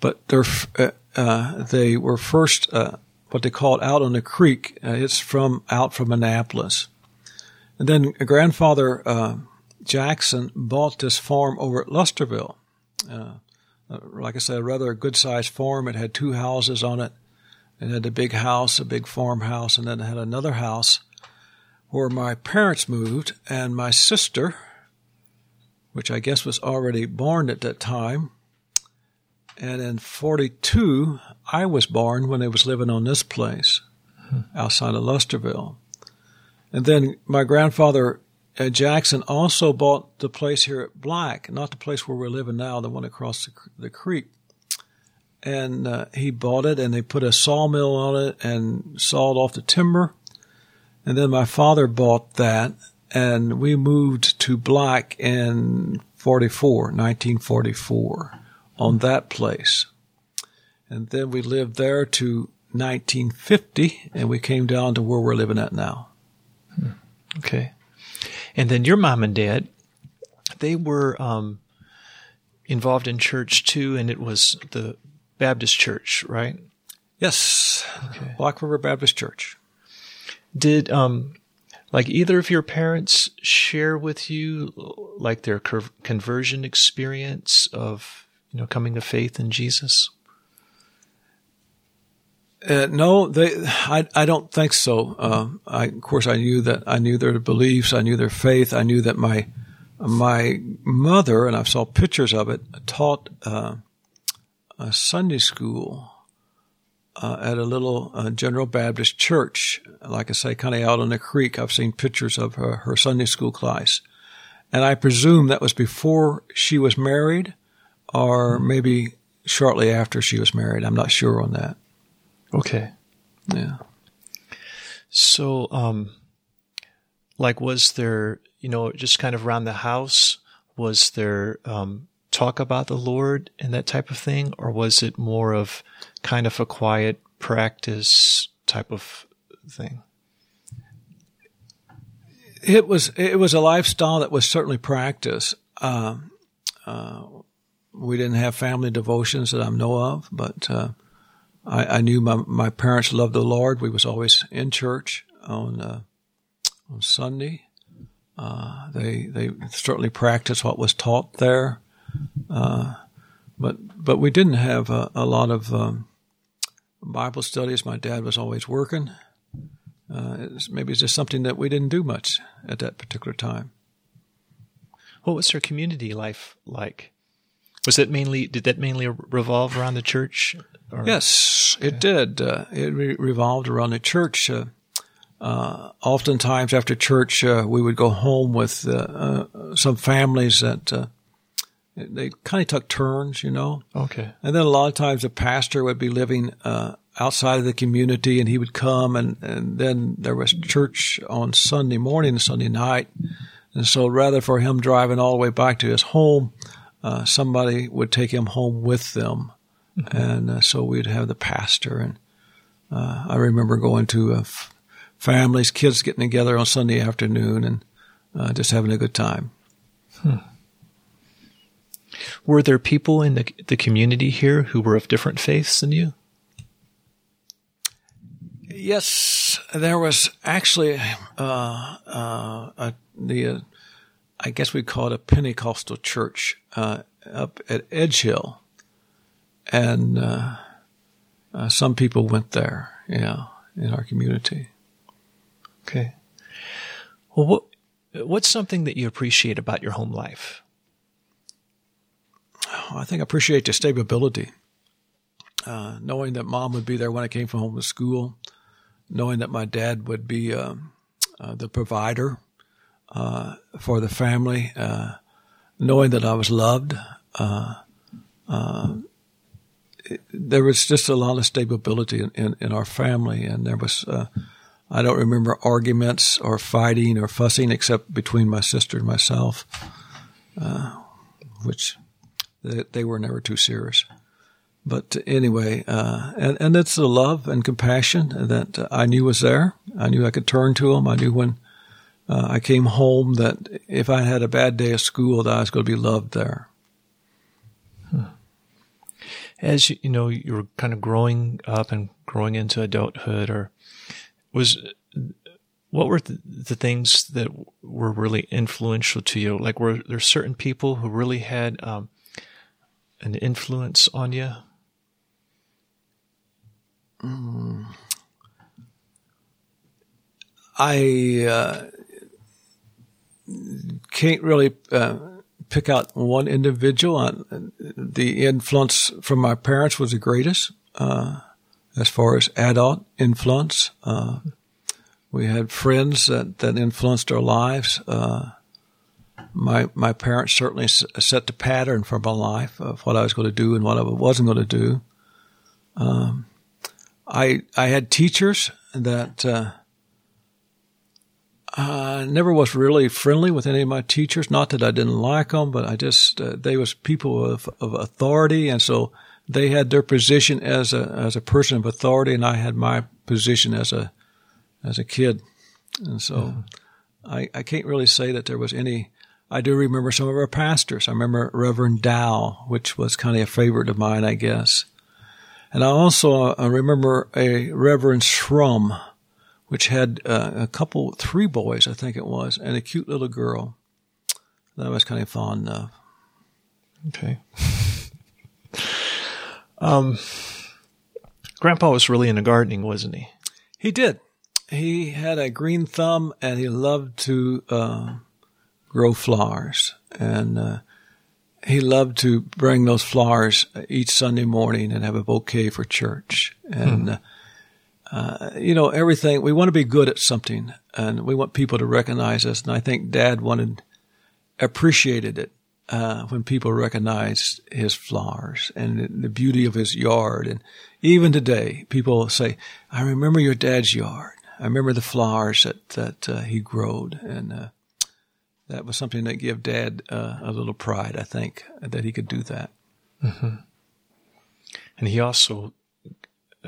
But 0.00 0.26
they're, 0.28 0.44
uh, 0.78 0.90
uh, 1.16 1.62
they 1.64 1.96
were 1.96 2.16
first 2.16 2.72
uh, 2.72 2.96
what 3.30 3.42
they 3.42 3.50
called 3.50 3.82
out 3.82 4.02
on 4.02 4.12
the 4.12 4.22
creek. 4.22 4.78
Uh, 4.84 4.90
it's 4.90 5.18
from 5.18 5.62
out 5.70 5.94
from 5.94 6.12
Annapolis. 6.12 6.88
And 7.78 7.88
then 7.88 8.12
grandfather 8.12 9.06
uh, 9.06 9.36
Jackson 9.82 10.50
bought 10.54 10.98
this 10.98 11.18
farm 11.18 11.58
over 11.58 11.82
at 11.82 11.88
Lesterville. 11.88 12.56
Uh, 13.10 13.34
uh, 13.90 13.98
like 14.02 14.36
I 14.36 14.38
said, 14.38 14.58
a 14.58 14.64
rather 14.64 14.92
good 14.94 15.16
sized 15.16 15.50
farm. 15.50 15.88
It 15.88 15.94
had 15.94 16.14
two 16.14 16.32
houses 16.32 16.82
on 16.82 17.00
it. 17.00 17.12
It 17.80 17.88
had 17.88 18.06
a 18.06 18.10
big 18.10 18.32
house, 18.32 18.78
a 18.78 18.84
big 18.84 19.06
farmhouse, 19.06 19.78
and 19.78 19.86
then 19.86 20.00
it 20.00 20.04
had 20.04 20.16
another 20.16 20.52
house 20.52 21.00
where 21.88 22.08
my 22.08 22.34
parents 22.34 22.88
moved, 22.88 23.34
and 23.48 23.76
my 23.76 23.90
sister, 23.90 24.54
which 25.92 26.10
I 26.10 26.18
guess 26.18 26.44
was 26.44 26.58
already 26.60 27.06
born 27.06 27.50
at 27.50 27.60
that 27.60 27.78
time, 27.78 28.30
and 29.56 29.80
in 29.80 29.98
42, 29.98 31.20
I 31.52 31.66
was 31.66 31.86
born 31.86 32.28
when 32.28 32.40
they 32.40 32.48
was 32.48 32.66
living 32.66 32.90
on 32.90 33.04
this 33.04 33.22
place 33.22 33.80
outside 34.54 34.94
of 34.94 35.04
Lesterville. 35.04 35.76
And 36.72 36.84
then 36.84 37.16
my 37.26 37.44
grandfather 37.44 38.20
uh, 38.58 38.68
Jackson 38.68 39.22
also 39.22 39.72
bought 39.72 40.18
the 40.18 40.28
place 40.28 40.64
here 40.64 40.80
at 40.80 41.00
Black, 41.00 41.50
not 41.50 41.70
the 41.70 41.76
place 41.76 42.06
where 42.06 42.16
we're 42.16 42.28
living 42.28 42.56
now, 42.56 42.80
the 42.80 42.88
one 42.88 43.04
across 43.04 43.44
the, 43.44 43.52
the 43.78 43.90
creek. 43.90 44.26
And 45.42 45.86
uh, 45.86 46.06
he 46.14 46.30
bought 46.30 46.64
it, 46.64 46.78
and 46.78 46.94
they 46.94 47.02
put 47.02 47.22
a 47.22 47.32
sawmill 47.32 47.94
on 47.96 48.28
it 48.28 48.44
and 48.44 49.00
sawed 49.00 49.36
off 49.36 49.52
the 49.52 49.62
timber. 49.62 50.14
And 51.04 51.18
then 51.18 51.30
my 51.30 51.44
father 51.44 51.86
bought 51.86 52.34
that, 52.34 52.72
and 53.10 53.60
we 53.60 53.76
moved 53.76 54.38
to 54.40 54.56
Black 54.56 55.16
in 55.18 56.00
44, 56.16 56.84
1944, 56.84 58.40
on 58.78 58.98
that 58.98 59.28
place. 59.28 59.86
And 60.88 61.08
then 61.08 61.30
we 61.30 61.42
lived 61.42 61.76
there 61.76 62.06
to 62.06 62.48
1950, 62.70 64.10
and 64.14 64.28
we 64.28 64.38
came 64.38 64.66
down 64.66 64.94
to 64.94 65.02
where 65.02 65.20
we're 65.20 65.34
living 65.34 65.58
at 65.58 65.72
now. 65.72 66.08
Okay. 67.38 67.72
And 68.56 68.68
then 68.68 68.84
your 68.84 68.96
mom 68.96 69.22
and 69.22 69.34
dad, 69.34 69.68
they 70.58 70.76
were 70.76 71.20
um, 71.20 71.60
involved 72.66 73.08
in 73.08 73.18
church 73.18 73.64
too, 73.64 73.96
and 73.96 74.08
it 74.08 74.20
was 74.20 74.56
the 74.70 74.96
Baptist 75.38 75.78
church, 75.78 76.24
right? 76.28 76.58
Yes, 77.18 77.86
Okay. 78.10 78.34
Black 78.36 78.60
River 78.60 78.78
Baptist 78.78 79.16
Church. 79.16 79.56
Did 80.56 80.90
um, 80.90 81.34
like 81.92 82.08
either 82.08 82.38
of 82.38 82.50
your 82.50 82.62
parents 82.62 83.30
share 83.42 83.96
with 83.96 84.30
you 84.30 84.72
like 85.18 85.42
their 85.42 85.58
conversion 85.58 86.64
experience 86.64 87.68
of 87.72 88.26
you 88.50 88.60
know, 88.60 88.66
coming 88.66 88.94
to 88.94 89.00
faith 89.00 89.40
in 89.40 89.50
Jesus? 89.50 90.10
Uh, 92.66 92.86
no, 92.90 93.28
they. 93.28 93.52
I. 93.66 94.08
I 94.14 94.24
don't 94.24 94.50
think 94.50 94.72
so. 94.72 95.16
Um, 95.18 95.60
I, 95.66 95.86
of 95.86 96.00
course, 96.00 96.26
I 96.26 96.36
knew 96.36 96.62
that. 96.62 96.84
I 96.86 96.98
knew 96.98 97.18
their 97.18 97.38
beliefs. 97.38 97.92
I 97.92 98.00
knew 98.00 98.16
their 98.16 98.30
faith. 98.30 98.72
I 98.72 98.82
knew 98.82 99.02
that 99.02 99.18
my 99.18 99.46
my 99.98 100.60
mother 100.82 101.46
and 101.46 101.56
I 101.56 101.62
saw 101.64 101.84
pictures 101.84 102.32
of 102.32 102.48
it 102.48 102.62
taught 102.86 103.28
uh, 103.42 103.76
a 104.78 104.92
Sunday 104.92 105.38
school 105.38 106.10
uh, 107.16 107.38
at 107.40 107.58
a 107.58 107.64
little 107.64 108.10
uh, 108.14 108.30
General 108.30 108.66
Baptist 108.66 109.18
church. 109.18 109.82
Like 110.06 110.30
I 110.30 110.32
say, 110.32 110.54
kind 110.54 110.74
of 110.74 110.82
out 110.82 111.00
on 111.00 111.10
the 111.10 111.18
creek. 111.18 111.58
I've 111.58 111.72
seen 111.72 111.92
pictures 111.92 112.38
of 112.38 112.54
her, 112.54 112.76
her 112.76 112.96
Sunday 112.96 113.26
school 113.26 113.52
class, 113.52 114.00
and 114.72 114.84
I 114.84 114.94
presume 114.94 115.48
that 115.48 115.60
was 115.60 115.72
before 115.72 116.44
she 116.54 116.78
was 116.78 116.96
married, 116.96 117.54
or 118.12 118.58
maybe 118.58 119.14
shortly 119.44 119.90
after 119.90 120.22
she 120.22 120.40
was 120.40 120.54
married. 120.54 120.84
I'm 120.84 120.94
not 120.94 121.10
sure 121.10 121.42
on 121.42 121.52
that. 121.52 121.76
Okay. 122.54 122.90
Yeah. 123.52 123.78
So, 125.10 125.68
um, 125.70 126.10
like, 127.36 127.60
was 127.60 127.92
there, 127.96 128.40
you 128.60 128.68
know, 128.68 128.92
just 128.92 129.18
kind 129.18 129.34
of 129.34 129.46
around 129.46 129.64
the 129.64 129.72
house, 129.72 130.38
was 130.76 131.10
there, 131.10 131.58
um, 131.64 132.08
talk 132.30 132.58
about 132.58 132.86
the 132.86 132.96
Lord 132.96 133.50
and 133.58 133.74
that 133.74 133.86
type 133.86 134.10
of 134.10 134.18
thing? 134.18 134.54
Or 134.58 134.70
was 134.70 135.02
it 135.02 135.18
more 135.18 135.52
of 135.52 135.82
kind 136.22 136.46
of 136.46 136.58
a 136.60 136.66
quiet 136.66 137.20
practice 137.38 138.48
type 138.66 138.90
of 138.90 139.26
thing? 139.68 140.02
It 142.62 142.88
was, 142.88 143.10
it 143.16 143.38
was 143.38 143.52
a 143.52 143.60
lifestyle 143.60 144.20
that 144.20 144.32
was 144.32 144.50
certainly 144.50 144.78
practiced. 144.78 145.54
Uh, 145.80 146.16
uh, 146.86 147.24
we 147.92 148.16
didn't 148.16 148.36
have 148.36 148.54
family 148.54 148.90
devotions 148.90 149.50
that 149.50 149.60
I 149.60 149.68
know 149.70 149.96
of, 149.98 150.28
but, 150.32 150.70
uh, 150.70 150.88
I, 151.66 151.84
I, 151.84 152.00
knew 152.00 152.20
my, 152.20 152.42
my 152.46 152.70
parents 152.70 153.12
loved 153.12 153.32
the 153.32 153.42
Lord. 153.42 153.80
We 153.80 153.90
was 153.90 154.04
always 154.04 154.44
in 154.50 154.70
church 154.70 155.24
on 155.42 155.80
uh, 155.80 156.00
on 156.90 157.02
Sunday. 157.02 157.62
Uh, 158.36 158.90
they 158.92 159.26
they 159.26 159.50
certainly 159.70 160.10
practiced 160.10 160.64
what 160.64 160.78
was 160.78 160.92
taught 160.92 161.34
there, 161.34 161.80
uh, 162.50 162.94
but 163.58 163.76
but 163.96 164.18
we 164.18 164.30
didn't 164.30 164.54
have 164.54 164.90
a, 164.90 165.10
a 165.14 165.24
lot 165.24 165.50
of 165.50 165.72
um, 165.72 166.08
Bible 167.02 167.42
studies. 167.42 167.86
My 167.86 167.96
dad 167.96 168.24
was 168.24 168.36
always 168.36 168.68
working. 168.68 169.10
Uh, 170.12 170.36
it's, 170.38 170.68
maybe 170.68 170.92
it's 170.92 171.00
just 171.00 171.14
something 171.14 171.44
that 171.44 171.56
we 171.56 171.68
didn't 171.68 171.88
do 171.88 172.02
much 172.02 172.40
at 172.68 172.78
that 172.80 172.98
particular 172.98 173.32
time. 173.32 173.70
What 175.22 175.34
was 175.34 175.48
their 175.48 175.60
community 175.60 176.12
life 176.12 176.56
like? 176.66 177.12
Was 177.86 177.96
that 177.96 178.10
mainly 178.10 178.46
did 178.46 178.64
that 178.64 178.78
mainly 178.78 179.08
revolve 179.08 179.78
around 179.78 179.94
the 179.94 180.02
church? 180.02 180.56
Or? 180.90 181.04
Yes, 181.06 181.76
it 181.80 182.00
did. 182.00 182.40
Uh, 182.40 182.66
it 182.72 182.92
re- 182.94 183.16
revolved 183.18 183.68
around 183.68 183.90
the 183.90 183.98
church. 183.98 184.48
Uh, 184.48 184.66
uh, 185.40 185.90
oftentimes 186.02 186.72
after 186.72 186.94
church, 186.94 187.42
uh, 187.44 187.64
we 187.66 187.82
would 187.82 187.96
go 187.96 188.10
home 188.10 188.52
with 188.52 188.86
uh, 188.86 188.92
uh, 189.52 189.76
some 189.76 189.96
families 189.96 190.60
that 190.60 191.08
they 191.96 192.30
kind 192.44 192.62
of 192.62 192.68
took 192.68 192.88
turns, 192.88 193.42
you 193.42 193.50
know. 193.50 193.82
Okay. 193.94 194.32
And 194.42 194.54
then 194.54 194.62
a 194.62 194.68
lot 194.68 194.88
of 194.88 194.94
times 194.94 195.22
the 195.22 195.30
pastor 195.30 195.84
would 195.84 195.98
be 195.98 196.08
living 196.08 196.52
outside 197.20 197.58
of 197.58 197.64
the 197.64 197.72
community, 197.72 198.40
and 198.40 198.48
he 198.48 198.58
would 198.58 198.72
come, 198.72 199.16
and, 199.16 199.36
and 199.42 199.78
then 199.78 200.16
there 200.18 200.34
was 200.34 200.52
church 200.52 201.20
on 201.28 201.52
Sunday 201.52 201.98
morning 201.98 202.30
and 202.30 202.42
Sunday 202.42 202.68
night. 202.68 203.08
And 203.74 203.86
so 203.86 204.06
rather 204.06 204.40
for 204.40 204.60
him 204.60 204.80
driving 204.80 205.18
all 205.18 205.32
the 205.32 205.38
way 205.38 205.50
back 205.50 205.78
to 205.80 205.88
his 205.88 206.02
home, 206.02 206.52
somebody 207.24 207.88
would 207.88 208.10
take 208.10 208.32
him 208.32 208.46
home 208.46 208.82
with 208.82 209.12
them 209.14 209.52
Mm-hmm. 209.98 210.16
And 210.16 210.50
uh, 210.50 210.60
so 210.60 210.82
we'd 210.82 211.06
have 211.06 211.28
the 211.28 211.34
pastor. 211.34 211.98
And 211.98 212.18
uh, 212.90 213.26
I 213.28 213.36
remember 213.36 213.76
going 213.76 214.06
to 214.06 214.34
uh, 214.34 214.40
f- 214.40 214.74
families, 215.18 215.70
kids 215.70 216.02
getting 216.02 216.28
together 216.28 216.58
on 216.58 216.66
Sunday 216.66 217.00
afternoon 217.00 217.64
and 217.64 217.84
uh, 218.34 218.52
just 218.52 218.72
having 218.72 218.92
a 218.92 218.98
good 218.98 219.14
time. 219.14 219.50
Hmm. 220.18 220.36
Were 222.46 222.62
there 222.62 222.78
people 222.78 223.22
in 223.22 223.34
the, 223.34 223.46
the 223.66 223.76
community 223.76 224.30
here 224.30 224.64
who 224.64 224.80
were 224.80 224.96
of 224.96 225.08
different 225.08 225.40
faiths 225.40 225.80
than 225.80 225.92
you? 225.92 226.14
Yes, 228.68 229.58
there 229.72 229.98
was 229.98 230.30
actually 230.44 231.00
uh, 231.38 231.96
uh, 232.06 232.70
a, 232.76 232.94
the 233.16 233.62
I 234.40 234.50
guess 234.50 234.74
we 234.74 234.82
call 234.82 235.06
it 235.06 235.12
a 235.12 235.18
Pentecostal 235.18 235.96
church 235.96 236.60
up 236.76 237.60
at 237.68 237.86
Edge 237.90 238.22
Hill 238.22 238.60
and 239.72 240.18
uh, 240.18 240.56
uh, 241.52 241.68
some 241.68 241.94
people 241.94 242.26
went 242.26 242.52
there. 242.52 242.90
Yeah, 243.08 243.46
in 243.76 243.92
our 243.92 244.04
community. 244.04 244.68
Okay. 245.86 246.14
Well, 247.34 247.46
what 247.46 247.64
what's 248.26 248.48
something 248.48 248.84
that 248.84 248.96
you 248.96 249.06
appreciate 249.06 249.58
about 249.58 249.82
your 249.82 249.92
home 249.92 250.12
life? 250.12 250.62
I 252.90 253.04
think 253.04 253.20
I 253.20 253.24
appreciate 253.24 253.64
the 253.64 253.72
stability. 253.72 254.50
Uh, 255.66 255.98
knowing 256.00 256.34
that 256.34 256.44
mom 256.44 256.72
would 256.72 256.84
be 256.84 256.96
there 256.96 257.10
when 257.10 257.24
I 257.24 257.28
came 257.28 257.46
from 257.46 257.60
home 257.60 257.76
to 257.76 257.82
school, 257.82 258.36
knowing 259.08 259.38
that 259.38 259.50
my 259.50 259.64
dad 259.64 260.06
would 260.08 260.28
be 260.28 260.52
um, 260.52 260.92
uh, 261.40 261.54
the 261.54 261.68
provider 261.68 262.38
uh, 263.10 263.56
for 263.78 264.00
the 264.00 264.08
family, 264.08 264.72
uh, 264.76 265.12
knowing 265.78 266.10
that 266.10 266.24
I 266.24 266.34
was 266.34 266.50
loved, 266.50 266.94
uh, 267.36 267.74
uh, 268.46 268.94
there 270.32 270.64
was 270.64 270.86
just 270.86 271.08
a 271.08 271.16
lot 271.16 271.38
of 271.38 271.46
stability 271.46 272.20
in, 272.20 272.30
in, 272.34 272.56
in 272.60 272.72
our 272.72 272.84
family, 272.84 273.44
and 273.44 273.66
there 273.66 273.76
was. 273.76 274.04
Uh, 274.04 274.26
I 274.90 275.02
don't 275.02 275.18
remember 275.18 275.58
arguments 275.62 276.38
or 276.38 276.58
fighting 276.58 277.18
or 277.18 277.26
fussing 277.26 277.72
except 277.72 278.12
between 278.12 278.48
my 278.48 278.60
sister 278.60 278.98
and 278.98 279.06
myself, 279.06 279.66
uh, 280.60 281.00
which 281.64 281.96
they, 282.62 282.84
they, 282.92 283.02
were 283.02 283.18
never 283.18 283.40
too 283.40 283.56
serious. 283.56 284.04
But 284.84 285.16
anyway, 285.26 285.84
uh, 285.88 286.32
and, 286.36 286.58
and 286.60 286.76
it's 286.76 286.94
the 286.94 287.08
love 287.08 287.48
and 287.48 287.64
compassion 287.64 288.28
that 288.28 288.86
I 288.90 289.06
knew 289.06 289.24
was 289.24 289.40
there. 289.40 289.74
I 289.98 290.10
knew 290.10 290.26
I 290.26 290.30
could 290.30 290.46
turn 290.46 290.74
to 290.74 290.94
them. 290.94 291.08
I 291.08 291.16
knew 291.16 291.32
when 291.32 291.58
uh, 292.28 292.46
I 292.50 292.60
came 292.60 292.84
home 292.84 293.34
that 293.34 293.80
if 293.88 294.10
I 294.10 294.20
had 294.20 294.42
a 294.42 294.48
bad 294.48 294.76
day 294.76 294.92
at 294.92 295.00
school, 295.00 295.42
that 295.42 295.56
I 295.56 295.60
was 295.60 295.70
going 295.70 295.86
to 295.86 295.92
be 295.92 295.98
loved 295.98 296.34
there 296.34 296.68
as 299.64 299.90
you 299.90 300.10
know 300.10 300.28
you 300.28 300.52
were 300.52 300.66
kind 300.76 300.92
of 300.92 301.00
growing 301.00 301.60
up 301.66 301.90
and 301.90 302.10
growing 302.26 302.54
into 302.54 302.82
adulthood, 302.82 303.50
or 303.50 303.70
was 304.52 304.78
what 305.90 306.08
were 306.08 306.20
the, 306.20 306.40
the 306.44 306.74
things 306.74 307.24
that 307.28 307.48
were 307.82 308.12
really 308.12 308.48
influential 308.50 309.22
to 309.22 309.40
you? 309.40 309.56
Like, 309.56 309.80
were 309.80 310.02
there 310.06 310.20
certain 310.20 310.54
people 310.54 310.96
who 310.96 311.08
really 311.08 311.38
had 311.38 311.82
um, 311.82 312.08
an 313.20 313.36
influence 313.36 314.08
on 314.12 314.32
you? 314.32 314.50
Mm. 317.22 317.86
I 320.76 321.46
uh, 321.48 321.84
can't 324.10 324.42
really 324.42 324.74
uh, 324.90 325.16
pick 325.68 325.88
out 325.88 326.14
one 326.16 326.48
individual. 326.48 327.18
Uh, 327.18 327.32
the 327.78 328.46
influence 328.46 329.12
from 329.22 329.38
my 329.38 329.54
parents 329.54 329.98
was 329.98 330.12
the 330.12 330.18
greatest 330.18 330.72
uh, 330.96 331.40
as 331.96 332.08
far 332.08 332.36
as 332.36 332.50
adult 332.56 333.04
influence. 333.18 333.90
Uh, 334.02 334.40
we 335.30 335.46
had 335.46 335.72
friends 335.72 336.26
that, 336.26 336.58
that 336.58 336.78
influenced 336.78 337.32
our 337.32 337.40
lives. 337.40 338.00
Uh, 338.06 338.50
my 339.52 339.88
my 339.94 340.12
parents 340.12 340.52
certainly 340.52 340.88
set 340.88 341.46
the 341.46 341.52
pattern 341.52 342.02
for 342.02 342.18
my 342.18 342.30
life 342.30 342.80
of 342.80 343.00
what 343.02 343.16
I 343.16 343.22
was 343.22 343.32
going 343.32 343.46
to 343.46 343.52
do 343.52 343.74
and 343.74 343.84
what 343.84 343.98
I 343.98 344.02
wasn't 344.02 344.46
going 344.46 344.58
to 344.58 344.64
do. 344.64 345.00
Um, 345.96 346.46
I 347.26 347.62
I 347.76 347.86
had 347.86 348.10
teachers 348.10 348.70
that 348.94 349.44
uh, 349.44 349.72
I 351.76 352.24
never 352.24 352.52
was 352.52 352.74
really 352.74 353.08
friendly 353.08 353.50
with 353.50 353.66
any 353.66 353.82
of 353.82 353.88
my 353.88 354.02
teachers. 354.02 354.50
Not 354.50 354.70
that 354.70 354.82
I 354.82 354.92
didn't 354.92 355.18
like 355.18 355.48
them, 355.48 355.72
but 355.72 355.84
I 355.84 355.96
just 355.96 356.40
uh, 356.40 356.56
they 356.56 356.76
was 356.76 356.94
people 356.94 357.44
of, 357.44 357.68
of 357.80 357.94
authority, 357.94 358.68
and 358.68 358.80
so 358.80 359.10
they 359.48 359.70
had 359.70 359.90
their 359.90 360.02
position 360.02 360.62
as 360.62 360.92
a 360.92 361.02
as 361.10 361.34
a 361.34 361.40
person 361.40 361.76
of 361.78 361.86
authority, 361.86 362.32
and 362.32 362.44
I 362.44 362.54
had 362.54 362.76
my 362.76 363.04
position 363.26 363.74
as 363.74 363.92
a 363.92 364.12
as 364.84 364.98
a 364.98 365.04
kid, 365.04 365.42
and 366.04 366.22
so 366.22 366.36
mm-hmm. 366.36 366.60
I 367.24 367.48
I 367.52 367.62
can't 367.64 367.86
really 367.86 368.06
say 368.06 368.30
that 368.30 368.46
there 368.46 368.58
was 368.58 368.72
any. 368.72 369.10
I 369.50 369.60
do 369.60 369.74
remember 369.74 370.12
some 370.12 370.28
of 370.28 370.36
our 370.36 370.46
pastors. 370.46 371.08
I 371.08 371.12
remember 371.12 371.50
Reverend 371.52 372.02
Dow, 372.02 372.64
which 372.68 372.96
was 372.96 373.16
kind 373.16 373.36
of 373.36 373.42
a 373.42 373.46
favorite 373.46 373.88
of 373.88 373.98
mine, 373.98 374.24
I 374.24 374.34
guess, 374.34 374.84
and 375.72 375.82
I 375.82 375.88
also 375.88 376.54
uh, 376.54 376.68
remember 376.68 377.28
a 377.34 377.72
Reverend 377.72 378.22
Shrum 378.22 378.98
which 379.74 379.88
had 379.88 380.20
uh, 380.24 380.52
a 380.54 380.66
couple, 380.68 381.10
three 381.18 381.48
boys, 381.48 381.88
I 381.88 381.94
think 381.94 382.16
it 382.16 382.24
was, 382.24 382.58
and 382.58 382.76
a 382.76 382.80
cute 382.80 383.08
little 383.08 383.26
girl 383.26 383.76
that 384.76 384.86
I 384.86 384.88
was 384.88 385.02
kind 385.02 385.20
of 385.20 385.28
fond 385.28 385.68
of. 385.68 385.90
Okay. 387.08 387.40
um, 389.78 390.16
Grandpa 391.58 391.90
was 391.90 392.08
really 392.08 392.28
into 392.28 392.42
gardening, 392.42 392.82
wasn't 392.82 393.16
he? 393.16 393.28
He 393.76 393.90
did. 393.90 394.20
He 394.68 395.10
had 395.10 395.40
a 395.40 395.50
green 395.50 395.86
thumb, 395.86 396.32
and 396.40 396.60
he 396.60 396.68
loved 396.68 397.18
to 397.24 397.64
uh, 397.68 398.18
grow 398.88 399.12
flowers. 399.12 399.96
And 400.12 400.56
uh, 400.56 400.78
he 401.66 401.80
loved 401.80 402.16
to 402.18 402.42
bring 402.42 402.84
those 402.84 403.02
flowers 403.02 403.66
each 403.88 404.10
Sunday 404.10 404.44
morning 404.44 404.92
and 404.92 405.04
have 405.04 405.16
a 405.16 405.24
bouquet 405.24 405.70
for 405.70 405.82
church. 405.82 406.56
And 406.70 407.10
uh, 407.10 407.18
uh, 408.10 408.50
you 408.56 408.74
know, 408.74 408.90
everything 408.90 409.40
we 409.42 409.52
want 409.52 409.68
to 409.68 409.72
be 409.72 409.84
good 409.84 410.08
at 410.08 410.18
something, 410.18 410.72
and 410.94 411.20
we 411.20 411.34
want 411.34 411.52
people 411.52 411.78
to 411.78 411.86
recognize 411.86 412.44
us. 412.44 412.62
And 412.62 412.72
I 412.72 412.80
think 412.80 413.10
Dad 413.10 413.40
wanted 413.40 413.82
appreciated 414.60 415.38
it 415.38 415.52
uh, 415.88 416.24
when 416.26 416.44
people 416.44 416.72
recognized 416.72 417.60
his 417.72 417.94
flowers 417.94 418.70
and 418.76 419.22
the 419.22 419.28
beauty 419.28 419.64
of 419.64 419.74
his 419.74 419.94
yard. 419.94 420.46
And 420.46 420.62
even 421.02 421.32
today, 421.32 421.86
people 421.88 422.28
say, 422.28 422.56
"I 422.90 423.02
remember 423.02 423.40
your 423.40 423.54
dad's 423.54 423.94
yard. 423.94 424.34
I 424.58 424.64
remember 424.64 424.92
the 424.92 425.00
flowers 425.00 425.62
that 425.64 425.88
that 425.90 426.28
uh, 426.28 426.40
he 426.42 426.60
growed." 426.60 427.18
And 427.22 427.52
uh, 427.52 427.68
that 428.68 428.84
was 428.84 428.96
something 428.96 429.24
that 429.24 429.36
gave 429.36 429.62
Dad 429.62 430.02
uh, 430.08 430.38
a 430.42 430.52
little 430.52 430.74
pride. 430.74 431.16
I 431.18 431.22
think 431.22 431.64
that 431.80 432.04
he 432.04 432.12
could 432.12 432.28
do 432.28 432.42
that. 432.44 432.70
And 434.96 435.08
he 435.08 435.20
also 435.20 435.72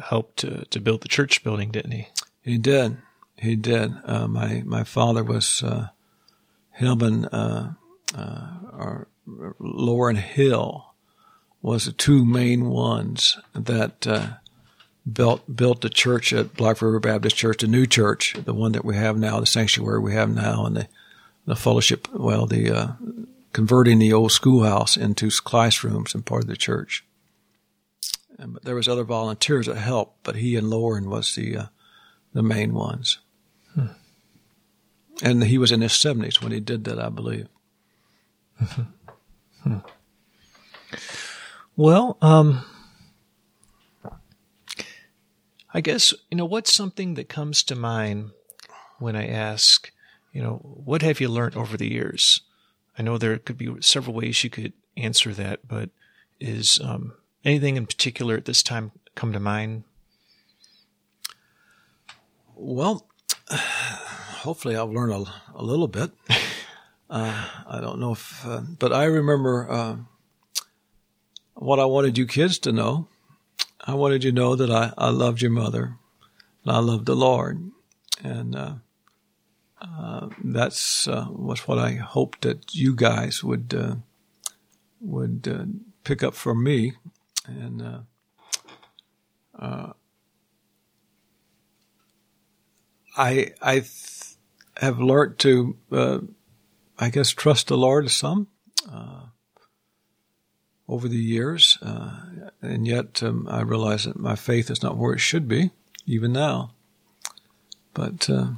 helped 0.05 0.39
to, 0.39 0.65
to 0.67 0.81
build 0.81 1.03
the 1.03 1.09
church 1.09 1.43
building, 1.43 1.71
didn't 1.71 1.93
he? 1.93 2.09
He 2.43 2.59
did. 2.59 2.99
He 3.37 3.57
did. 3.57 3.93
Uh, 4.05 4.27
my 4.29 4.63
my 4.65 4.85
father 4.85 5.23
was 5.23 5.63
uh, 5.63 5.89
uh, 6.81 7.71
uh, 8.15 8.49
or 8.73 9.09
Lauren 9.59 10.17
Hill 10.17 10.95
was 11.61 11.85
the 11.87 11.93
two 11.93 12.25
main 12.25 12.67
ones 12.67 13.37
that 13.55 14.07
uh, 14.07 14.29
built 15.11 15.43
built 15.55 15.81
the 15.81 15.91
church 15.91 16.33
at 16.33 16.55
Black 16.55 16.81
River 16.81 17.01
Baptist 17.01 17.37
Church, 17.37 17.61
the 17.61 17.67
new 17.67 17.87
church, 17.87 18.35
the 18.45 18.55
one 18.55 18.73
that 18.73 18.85
we 18.85 18.97
have 18.97 19.19
now, 19.19 19.41
the 19.41 19.47
sanctuary 19.47 20.01
we 20.01 20.15
have 20.15 20.35
now, 20.35 20.65
and 20.65 20.77
the 20.77 20.89
the 21.45 21.57
fellowship. 21.57 22.09
Well, 22.13 22.47
the 22.47 22.71
uh, 22.71 22.93
converting 23.53 23.99
the 23.99 24.13
old 24.13 24.33
schoolhouse 24.33 24.97
into 24.97 25.31
classrooms 25.31 26.15
and 26.15 26.25
part 26.25 26.45
of 26.45 26.49
the 26.49 26.57
church. 26.57 27.05
And, 28.39 28.55
but 28.55 28.65
there 28.65 28.75
was 28.75 28.89
other 28.89 29.05
volunteers 29.05 29.67
that 29.67 29.77
helped, 29.77 30.23
but 30.23 30.37
he 30.37 30.57
and 30.57 30.69
Lauren 30.69 31.09
was 31.09 31.35
the 31.35 31.57
uh, 31.57 31.67
the 32.33 32.43
main 32.43 32.75
ones. 32.75 33.19
And 35.23 35.45
he 35.45 35.57
was 35.57 35.73
in 35.73 35.81
his 35.81 35.95
seventies 35.99 36.43
when 36.43 36.53
he 36.53 36.61
did 36.61 36.85
that, 36.85 36.99
I 36.99 37.09
believe. 37.09 37.49
Well, 41.75 42.19
um, 42.21 42.65
I 45.73 45.81
guess, 45.81 46.13
you 46.31 46.37
know, 46.37 46.45
what's 46.45 46.75
something 46.75 47.15
that 47.15 47.29
comes 47.29 47.63
to 47.65 47.75
mind 47.75 48.31
when 48.99 49.17
I 49.17 49.27
ask, 49.27 49.93
you 50.33 50.43
know, 50.43 50.57
what 50.63 51.03
have 51.03 51.21
you 51.21 51.29
learned 51.29 51.57
over 51.57 51.77
the 51.77 51.91
years? 51.91 52.41
I 52.99 53.03
know 53.03 53.19
there 53.19 53.39
could 53.39 53.59
be 53.59 53.75
several 53.81 54.15
ways 54.15 54.43
you 54.43 54.51
could 54.51 54.73
answer 54.97 55.35
that, 55.35 55.69
but 55.69 55.91
is 56.41 56.79
um, 56.83 57.15
anything 57.47 57.77
in 57.77 57.87
particular 57.87 58.37
at 58.37 58.45
this 58.45 58.63
time 58.63 58.93
come 59.15 59.33
to 59.33 59.41
mind? 59.41 59.85
Well, 62.55 63.07
hopefully 63.49 64.77
I'll 64.77 64.93
learn 64.93 65.11
a, 65.11 65.25
a 65.55 65.63
little 65.63 65.89
bit. 65.89 66.11
Uh, 67.09 67.49
I 67.69 67.81
don't 67.81 68.01
know 68.01 68.11
if, 68.11 68.45
uh, 68.45 68.63
but 68.81 68.93
I 68.93 69.05
remember 69.05 69.71
uh, 69.71 69.97
what 71.55 71.79
I 71.79 71.85
wanted 71.85 72.19
you 72.19 72.27
kids 72.27 72.59
to 72.59 72.73
know. 72.73 73.07
I 73.87 73.95
wanted 73.95 74.25
you 74.25 74.33
to 74.33 74.35
know 74.35 74.57
that 74.57 74.73
I, 74.73 74.93
I 74.99 75.11
loved 75.11 75.41
your 75.41 75.53
mother 75.53 75.99
and 76.65 76.75
I 76.75 76.81
loved 76.81 77.07
the 77.07 77.15
Lord. 77.15 77.71
And 78.25 78.57
uh, 78.57 78.75
uh, 79.81 80.29
that's 80.43 81.07
uh, 81.07 81.27
was 81.31 81.69
what 81.69 81.79
I 81.79 81.93
hoped 81.93 82.43
that 82.43 82.75
you 82.75 82.95
guys 82.95 83.45
would 83.45 83.73
uh, 83.73 83.97
would 85.01 85.47
uh, 85.49 85.67
pick 86.03 86.23
up 86.25 86.35
from 86.35 86.65
me. 86.65 86.95
And 87.47 87.83
uh, 87.83 87.99
uh, 89.59 89.93
I 93.17 93.53
I 93.63 93.75
th- 93.81 94.37
have 94.77 94.99
learned 94.99 95.39
to 95.41 95.77
uh, 95.93 96.19
I 96.99 97.11
guess 97.11 97.31
trust 97.31 97.69
the 97.69 97.77
Lord 97.77 98.11
some 98.11 98.49
uh, 98.91 99.27
over 100.89 101.09
the 101.09 101.17
years, 101.17 101.79
uh, 101.83 102.21
and 102.63 102.87
yet 102.87 103.23
um, 103.23 103.47
I 103.51 103.63
realize 103.63 104.05
that 104.05 104.19
my 104.19 104.37
faith 104.37 104.71
is 104.71 104.83
not 104.83 104.97
where 104.97 105.15
it 105.15 105.21
should 105.21 105.49
be, 105.49 105.71
even 106.07 106.33
now. 106.33 106.73
But 107.95 108.29
uh, 108.29 108.51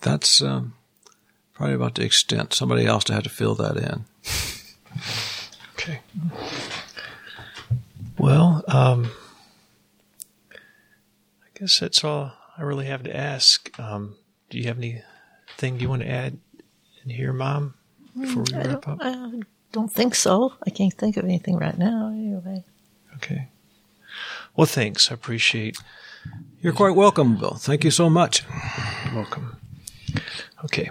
that's 0.00 0.42
um, 0.42 0.74
probably 1.60 1.74
about 1.76 1.94
the 1.94 2.02
extent. 2.02 2.54
Somebody 2.54 2.86
else 2.86 3.04
to 3.04 3.12
have 3.12 3.24
to 3.24 3.28
fill 3.28 3.54
that 3.56 3.76
in. 3.76 4.04
Okay. 5.74 6.00
Well, 8.18 8.62
um, 8.68 9.12
I 10.52 11.58
guess 11.58 11.78
that's 11.78 12.04
all 12.04 12.32
I 12.58 12.62
really 12.62 12.84
have 12.84 13.02
to 13.04 13.16
ask. 13.16 13.70
Um, 13.80 14.16
do 14.50 14.58
you 14.58 14.64
have 14.64 14.76
anything 14.76 15.80
you 15.80 15.88
want 15.88 16.02
to 16.02 16.08
add 16.10 16.36
in 17.02 17.10
here, 17.10 17.32
Mom, 17.32 17.74
before 18.18 18.42
we 18.42 18.54
I 18.54 18.58
wrap 18.58 18.82
don't, 18.82 18.88
up? 18.88 18.98
I 19.00 19.40
don't 19.72 19.90
think 19.90 20.14
so. 20.14 20.52
I 20.66 20.70
can't 20.70 20.92
think 20.92 21.16
of 21.16 21.24
anything 21.24 21.56
right 21.56 21.78
now. 21.78 22.08
Anyway, 22.08 22.64
Okay. 23.16 23.48
Well, 24.54 24.66
thanks. 24.66 25.10
I 25.10 25.14
appreciate 25.14 25.78
You're 26.60 26.74
quite 26.74 26.94
welcome, 26.94 27.36
Bill. 27.38 27.54
Thank 27.54 27.84
you 27.84 27.90
so 27.90 28.10
much. 28.10 28.42
Welcome. 29.14 29.56
Okay. 30.64 30.90